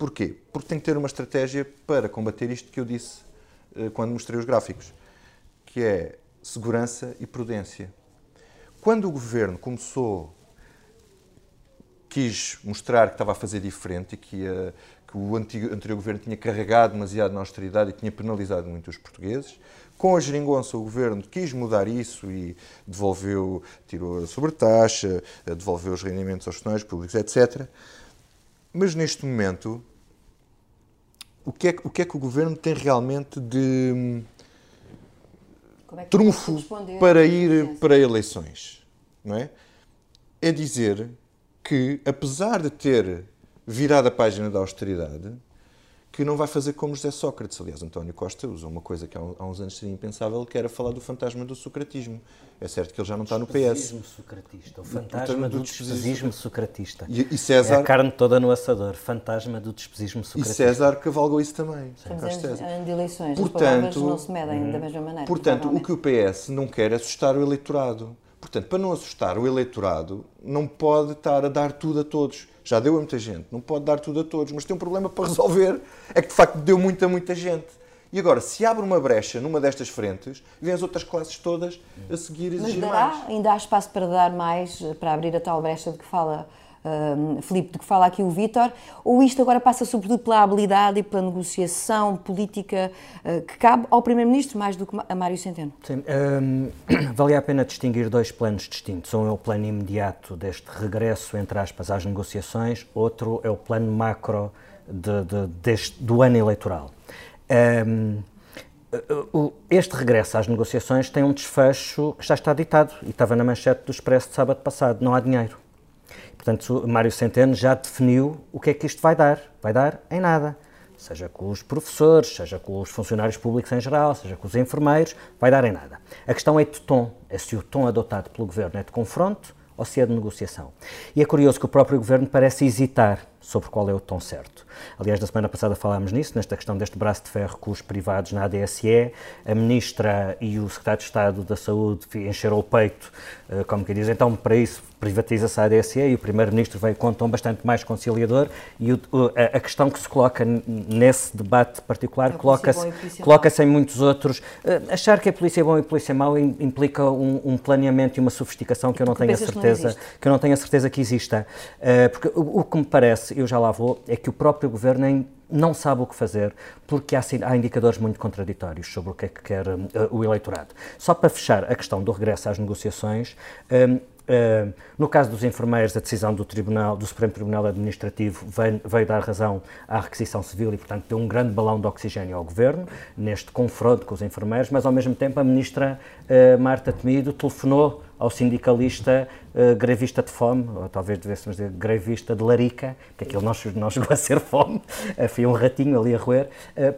Porquê? 0.02 0.34
Porque 0.52 0.66
tem 0.66 0.80
que 0.80 0.84
ter 0.84 0.96
uma 0.96 1.06
estratégia 1.06 1.64
para 1.86 2.08
combater 2.08 2.50
isto 2.50 2.72
que 2.72 2.80
eu 2.80 2.84
disse 2.84 3.20
eh, 3.76 3.88
quando 3.90 4.10
mostrei 4.10 4.36
os 4.36 4.44
gráficos, 4.44 4.92
que 5.64 5.80
é 5.80 6.18
segurança 6.42 7.14
e 7.20 7.26
prudência. 7.26 7.94
Quando 8.80 9.06
o 9.06 9.12
governo 9.12 9.56
começou, 9.56 10.34
quis 12.08 12.58
mostrar 12.64 13.10
que 13.10 13.14
estava 13.14 13.30
a 13.30 13.34
fazer 13.36 13.60
diferente 13.60 14.14
e 14.14 14.16
que 14.16 14.36
ia 14.38 14.74
que 15.06 15.16
o 15.16 15.36
antigo, 15.36 15.72
anterior 15.72 15.94
governo 15.94 16.18
tinha 16.18 16.36
carregado 16.36 16.94
demasiado 16.94 17.32
na 17.32 17.38
austeridade 17.38 17.90
e 17.90 17.92
tinha 17.92 18.10
penalizado 18.10 18.68
muito 18.68 18.90
os 18.90 18.96
portugueses. 18.96 19.60
Com 19.96 20.16
a 20.16 20.20
geringonça, 20.20 20.76
o 20.76 20.82
governo 20.82 21.22
quis 21.22 21.52
mudar 21.52 21.86
isso 21.86 22.28
e 22.28 22.56
devolveu, 22.84 23.62
tirou 23.86 24.24
a 24.24 24.26
sobretaxa, 24.26 25.22
devolveu 25.46 25.92
os 25.92 26.02
rendimentos 26.02 26.48
aos 26.48 26.56
funcionários 26.56 26.82
públicos, 26.82 27.14
etc. 27.14 27.68
Mas 28.72 28.96
neste 28.96 29.24
momento, 29.24 29.80
o 31.44 31.52
que 31.52 31.68
é, 31.68 31.76
o 31.84 31.90
que, 31.90 32.02
é 32.02 32.04
que 32.04 32.16
o 32.16 32.20
governo 32.20 32.56
tem 32.56 32.74
realmente 32.74 33.40
de 33.40 34.22
é 35.96 36.04
trunfo 36.04 36.62
para 36.98 37.24
ir 37.24 37.76
para 37.78 37.98
eleições? 37.98 38.82
Não 39.24 39.36
é? 39.36 39.50
é 40.40 40.50
dizer 40.50 41.08
que, 41.62 42.00
apesar 42.04 42.60
de 42.60 42.70
ter 42.70 43.24
virado 43.66 44.08
a 44.08 44.10
página 44.10 44.50
da 44.50 44.58
austeridade, 44.58 45.32
que 46.12 46.26
não 46.26 46.36
vai 46.36 46.46
fazer 46.46 46.74
como 46.74 46.94
José 46.94 47.10
Sócrates. 47.10 47.58
Aliás, 47.58 47.82
António 47.82 48.12
Costa 48.12 48.46
usou 48.46 48.70
uma 48.70 48.82
coisa 48.82 49.08
que 49.08 49.16
há 49.16 49.20
uns 49.20 49.60
anos 49.62 49.78
seria 49.78 49.94
impensável, 49.94 50.44
que 50.44 50.58
era 50.58 50.68
falar 50.68 50.92
do 50.92 51.00
fantasma 51.00 51.42
do 51.42 51.54
socratismo. 51.54 52.20
É 52.60 52.68
certo 52.68 52.92
que 52.92 53.00
ele 53.00 53.08
já 53.08 53.16
não 53.16 53.24
está 53.24 53.38
no 53.38 53.46
PS. 53.46 53.54
Despesismo 53.54 54.04
socratista. 54.04 54.80
O 54.82 54.84
fantasma 54.84 55.48
do, 55.48 55.58
do 55.58 55.64
despesismo 55.64 56.32
socratista. 56.32 57.06
E, 57.08 57.26
e 57.34 57.38
César... 57.38 57.76
É 57.76 57.78
a 57.78 57.82
carne 57.82 58.12
toda 58.12 58.38
no 58.38 58.50
assador. 58.50 58.94
Fantasma 58.94 59.58
do 59.58 59.72
despesismo 59.72 60.22
socratista. 60.22 60.62
E 60.62 60.66
César 60.66 60.96
cavalgou 60.96 61.40
isso 61.40 61.54
também. 61.54 61.94
Estamos 61.96 62.84
de 62.84 62.90
eleições. 62.90 63.38
Portanto, 63.38 64.00
não 64.00 64.18
se 64.18 64.30
medem 64.30 64.70
da 64.70 64.78
mesma 64.78 65.00
maneira. 65.00 65.26
Portanto, 65.26 65.74
o 65.74 65.80
que 65.80 65.92
o 65.92 65.96
PS 65.96 66.50
não 66.50 66.68
quer 66.68 66.92
é 66.92 66.96
assustar 66.96 67.34
o 67.36 67.42
eleitorado. 67.42 68.14
Portanto, 68.42 68.66
para 68.66 68.78
não 68.78 68.92
assustar 68.92 69.38
o 69.38 69.46
eleitorado, 69.46 70.26
não 70.42 70.66
pode 70.66 71.12
estar 71.12 71.44
a 71.44 71.48
dar 71.48 71.72
tudo 71.72 72.00
a 72.00 72.04
todos 72.04 72.48
já 72.64 72.78
deu 72.78 72.94
a 72.94 72.98
muita 72.98 73.18
gente, 73.18 73.46
não 73.50 73.60
pode 73.60 73.84
dar 73.84 73.98
tudo 73.98 74.20
a 74.20 74.24
todos, 74.24 74.52
mas 74.52 74.64
tem 74.64 74.74
um 74.74 74.78
problema 74.78 75.08
para 75.08 75.26
resolver, 75.26 75.80
é 76.14 76.22
que 76.22 76.28
de 76.28 76.34
facto 76.34 76.58
deu 76.58 76.78
muita, 76.78 77.08
muita 77.08 77.34
gente. 77.34 77.82
E 78.12 78.18
agora, 78.18 78.42
se 78.42 78.64
abre 78.66 78.84
uma 78.84 79.00
brecha 79.00 79.40
numa 79.40 79.58
destas 79.58 79.88
frentes, 79.88 80.42
vêm 80.60 80.74
as 80.74 80.82
outras 80.82 81.02
classes 81.02 81.38
todas 81.38 81.80
a 82.10 82.16
seguir 82.16 82.52
exigir 82.52 82.80
mas 82.80 82.90
dará, 82.90 83.06
mais. 83.06 83.28
Ainda 83.28 83.52
há 83.52 83.56
espaço 83.56 83.88
para 83.88 84.06
dar 84.06 84.30
mais, 84.30 84.82
para 85.00 85.14
abrir 85.14 85.34
a 85.34 85.40
tal 85.40 85.62
brecha 85.62 85.90
de 85.90 85.98
que 85.98 86.04
fala 86.04 86.46
uh, 86.84 87.42
Filipe, 87.42 87.72
de 87.72 87.78
que 87.78 87.84
fala 87.84 88.06
aqui 88.06 88.22
o 88.22 88.30
Vítor, 88.30 88.72
ou 89.04 89.22
isto 89.22 89.40
agora 89.42 89.60
passa 89.60 89.84
sobretudo 89.84 90.18
pela 90.18 90.42
habilidade 90.42 91.00
e 91.00 91.02
pela 91.02 91.22
negociação 91.22 92.16
política 92.16 92.90
uh, 93.24 93.42
que 93.42 93.56
cabe 93.58 93.86
ao 93.90 94.02
Primeiro-Ministro 94.02 94.58
mais 94.58 94.76
do 94.76 94.86
que 94.86 94.96
a 95.08 95.14
Mário 95.14 95.38
Centeno? 95.38 95.72
Sim, 95.82 96.02
um, 96.40 96.70
valia 97.14 97.38
a 97.38 97.42
pena 97.42 97.64
distinguir 97.64 98.08
dois 98.08 98.30
planos 98.30 98.68
distintos. 98.68 99.12
Um 99.14 99.26
é 99.26 99.30
o 99.30 99.38
plano 99.38 99.64
imediato 99.64 100.36
deste 100.36 100.66
regresso, 100.68 101.36
entre 101.36 101.58
aspas, 101.58 101.90
às 101.90 102.04
negociações, 102.04 102.86
outro 102.94 103.40
é 103.42 103.50
o 103.50 103.56
plano 103.56 103.90
macro 103.90 104.52
de, 104.88 105.24
de, 105.24 105.46
deste, 105.62 106.02
do 106.02 106.22
ano 106.22 106.36
eleitoral. 106.36 106.90
Um, 107.50 108.22
este 109.70 109.96
regresso 109.96 110.36
às 110.36 110.46
negociações 110.46 111.08
tem 111.08 111.22
um 111.22 111.32
desfecho 111.32 112.14
que 112.18 112.26
já 112.26 112.34
está 112.34 112.52
ditado 112.52 112.94
e 113.02 113.10
estava 113.10 113.34
na 113.34 113.42
manchete 113.42 113.86
do 113.86 113.90
Expresso 113.90 114.28
de 114.28 114.34
sábado 114.34 114.58
passado: 114.58 115.02
não 115.02 115.14
há 115.14 115.20
dinheiro. 115.20 115.61
Portanto, 116.42 116.82
Mário 116.88 117.12
Centeno 117.12 117.54
já 117.54 117.72
definiu 117.72 118.44
o 118.50 118.58
que 118.58 118.70
é 118.70 118.74
que 118.74 118.84
isto 118.84 119.00
vai 119.00 119.14
dar. 119.14 119.40
Vai 119.62 119.72
dar 119.72 120.00
em 120.10 120.18
nada. 120.18 120.56
Seja 120.98 121.28
com 121.28 121.48
os 121.48 121.62
professores, 121.62 122.34
seja 122.34 122.58
com 122.58 122.80
os 122.80 122.90
funcionários 122.90 123.36
públicos 123.36 123.70
em 123.70 123.80
geral, 123.80 124.12
seja 124.16 124.36
com 124.36 124.48
os 124.48 124.56
enfermeiros, 124.56 125.14
vai 125.38 125.52
dar 125.52 125.64
em 125.64 125.70
nada. 125.70 126.00
A 126.26 126.34
questão 126.34 126.58
é 126.58 126.64
de 126.64 126.80
tom, 126.80 127.12
é 127.28 127.38
se 127.38 127.54
o 127.54 127.62
tom 127.62 127.86
adotado 127.86 128.28
pelo 128.30 128.46
governo 128.46 128.80
é 128.80 128.82
de 128.82 128.90
confronto 128.90 129.54
ou 129.76 129.84
se 129.84 130.00
é 130.00 130.06
de 130.06 130.12
negociação. 130.12 130.72
E 131.14 131.22
é 131.22 131.24
curioso 131.24 131.60
que 131.60 131.64
o 131.64 131.68
próprio 131.68 131.98
governo 131.98 132.26
parece 132.26 132.64
hesitar 132.64 133.20
sobre 133.42 133.68
qual 133.68 133.90
é 133.90 133.94
o 133.94 134.00
tom 134.00 134.20
certo. 134.20 134.64
Aliás, 134.98 135.20
na 135.20 135.26
semana 135.26 135.48
passada 135.48 135.74
falámos 135.74 136.12
nisso, 136.12 136.32
nesta 136.36 136.56
questão 136.56 136.78
deste 136.78 136.96
braço 136.96 137.24
de 137.24 137.30
ferro 137.30 137.58
com 137.58 137.70
os 137.70 137.82
privados 137.82 138.32
na 138.32 138.44
ADSE. 138.44 139.12
A 139.44 139.54
Ministra 139.54 140.36
e 140.40 140.58
o 140.58 140.68
Secretário 140.68 140.98
de 140.98 141.04
Estado 141.04 141.42
da 141.42 141.56
Saúde 141.56 142.06
encheram 142.14 142.58
o 142.58 142.62
peito, 142.62 143.12
eh, 143.50 143.64
como 143.64 143.84
que 143.84 143.92
diz, 143.92 144.08
então 144.08 144.34
para 144.34 144.56
isso 144.56 144.82
privatiza-se 145.02 145.60
a 145.60 145.64
ADSE 145.64 145.98
e 145.98 146.14
o 146.14 146.18
Primeiro-Ministro 146.18 146.78
veio 146.78 146.94
com 146.94 147.08
um 147.08 147.12
tom 147.12 147.28
bastante 147.28 147.66
mais 147.66 147.82
conciliador 147.82 148.46
e 148.78 148.92
o, 148.92 149.00
a, 149.34 149.56
a, 149.56 149.60
questão 149.60 149.90
que 149.90 149.98
se 149.98 150.08
coloca 150.08 150.44
nesse 150.44 151.36
debate 151.36 151.82
particular 151.82 152.30
é 152.30 152.34
coloca-se 152.34 153.20
coloca 153.20 153.50
em 153.60 153.66
muitos 153.66 154.00
outros. 154.00 154.38
Uh, 154.38 154.92
achar 154.92 155.18
que 155.18 155.28
a 155.28 155.32
polícia 155.32 155.60
é 155.60 155.64
bom 155.64 155.76
e 155.76 155.80
a 155.80 155.82
polícia 155.82 156.12
é 156.12 156.14
mau 156.14 156.38
implica 156.38 157.04
um, 157.10 157.40
um, 157.44 157.58
planeamento 157.58 158.18
e 158.18 158.20
uma 158.20 158.30
sofisticação 158.30 158.92
que 158.92 159.02
eu 159.02 159.06
não 159.06 159.16
tenho 159.16 159.32
a 159.32 159.36
certeza 159.36 159.96
que, 160.20 160.28
eu 160.28 160.30
não 160.30 160.38
tenho 160.38 160.54
a 160.54 160.56
certeza 160.56 160.88
que 160.88 161.00
exista. 161.00 161.48
Uh, 161.80 162.08
porque 162.10 162.28
o, 162.28 162.60
o, 162.60 162.64
que 162.64 162.76
me 162.78 162.84
parece, 162.84 163.31
eu 163.36 163.46
já 163.46 163.58
lá 163.58 163.70
vou, 163.70 164.02
é 164.06 164.16
que 164.16 164.30
o 164.30 164.32
próprio 164.32 164.70
governo 164.70 165.26
não 165.50 165.74
sabe 165.74 166.02
o 166.02 166.06
que 166.06 166.14
fazer, 166.14 166.54
porque 166.86 167.14
há, 167.14 167.22
há, 167.42 167.56
indicadores 167.56 167.98
muito 167.98 168.18
contraditórios 168.18 168.90
sobre 168.90 169.10
o 169.10 169.14
que 169.14 169.26
é 169.26 169.28
que 169.28 169.42
quer 169.42 169.68
uh, 169.68 169.88
o 170.10 170.24
eleitorado. 170.24 170.74
Só 170.98 171.12
para 171.12 171.28
fechar 171.28 171.70
a 171.70 171.74
questão 171.74 172.02
do 172.02 172.10
regresso 172.10 172.48
às 172.48 172.58
negociações, 172.58 173.36
um, 173.70 174.00
Uh, 174.22 174.72
no 174.96 175.08
caso 175.08 175.30
dos 175.30 175.42
enfermeiros, 175.42 175.96
a 175.96 176.00
decisão 176.00 176.32
do, 176.32 176.44
Tribunal, 176.44 176.96
do 176.96 177.04
Supremo 177.04 177.32
Tribunal 177.32 177.66
Administrativo 177.66 178.46
veio, 178.46 178.80
veio, 178.84 179.04
dar 179.04 179.20
razão 179.20 179.60
à 179.88 179.98
requisição 179.98 180.42
civil 180.44 180.72
e, 180.72 180.76
portanto, 180.76 181.06
deu 181.08 181.18
um 181.18 181.26
grande 181.26 181.52
balão 181.52 181.80
de 181.80 181.88
oxigênio 181.88 182.36
ao 182.36 182.44
Governo 182.44 182.86
neste 183.16 183.50
confronto 183.50 184.06
com 184.06 184.14
os 184.14 184.22
enfermeiros, 184.22 184.70
mas, 184.70 184.86
ao 184.86 184.92
mesmo 184.92 185.12
tempo, 185.12 185.40
a 185.40 185.44
Ministra 185.44 185.98
uh, 186.30 186.58
Marta 186.60 186.92
Temido 186.92 187.32
telefonou 187.32 188.02
ao 188.22 188.30
sindicalista 188.30 189.28
uh, 189.52 189.74
grevista 189.74 190.22
de 190.22 190.30
fome, 190.30 190.68
ou 190.76 190.88
talvez 190.88 191.18
devêssemos 191.18 191.56
dizer 191.56 191.70
grevista 191.70 192.36
de 192.36 192.42
larica, 192.42 192.96
que 193.16 193.24
aquilo 193.24 193.42
não, 193.42 193.52
não 193.74 193.90
chegou 193.90 194.12
a 194.12 194.16
ser 194.16 194.38
fome, 194.38 194.80
foi 195.28 195.44
um 195.44 195.52
ratinho 195.52 196.00
ali 196.00 196.14
a 196.14 196.18
roer, 196.18 196.48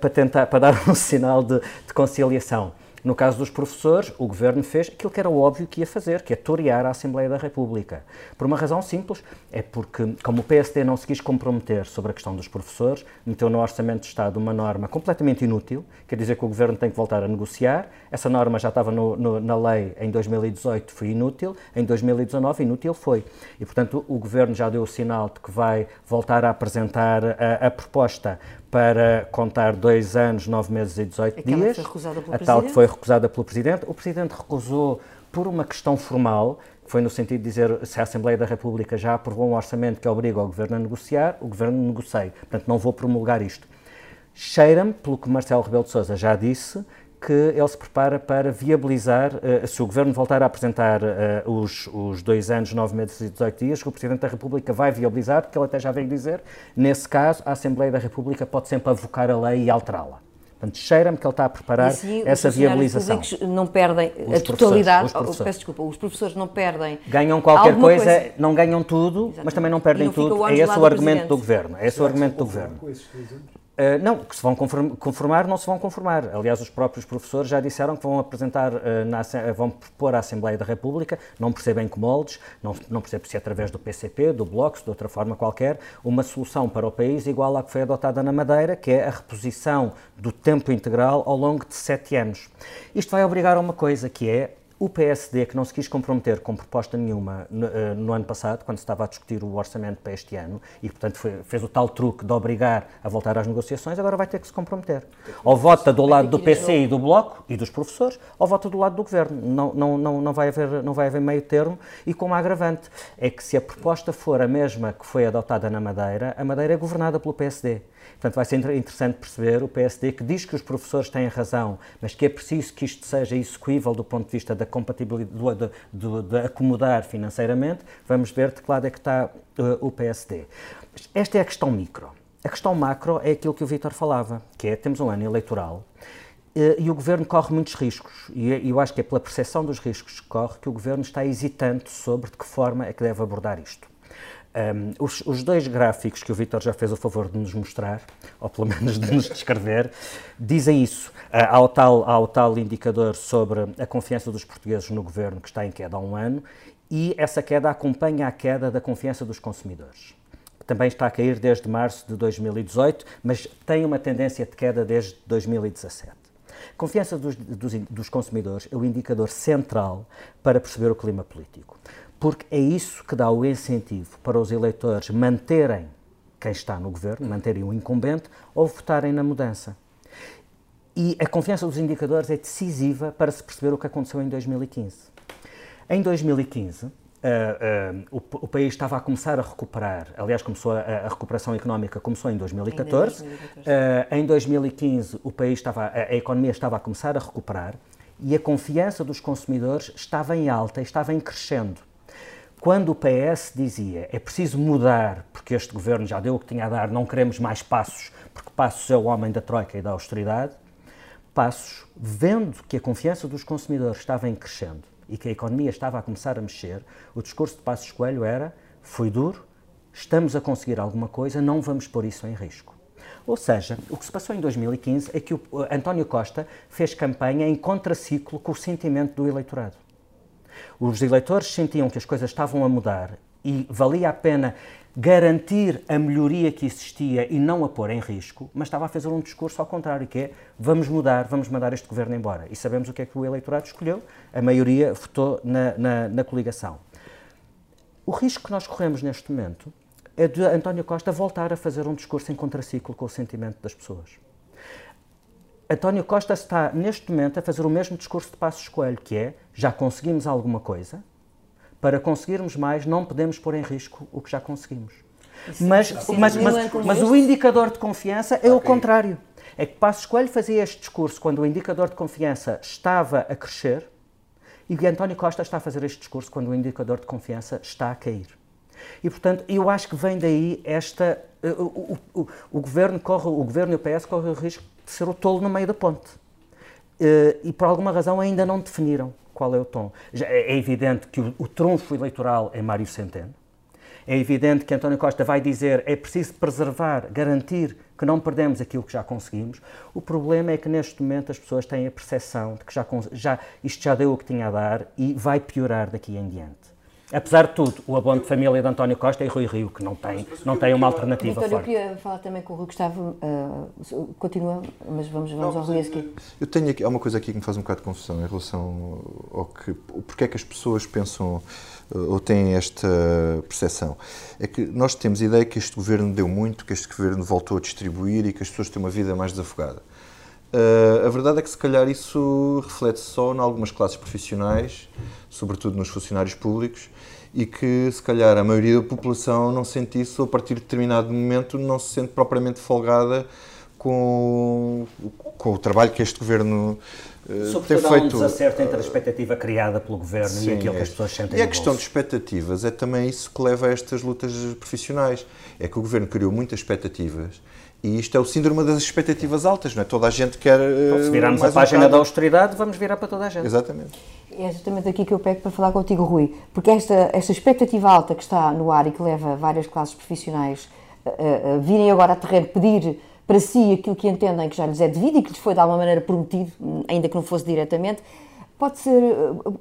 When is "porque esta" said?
366.54-367.10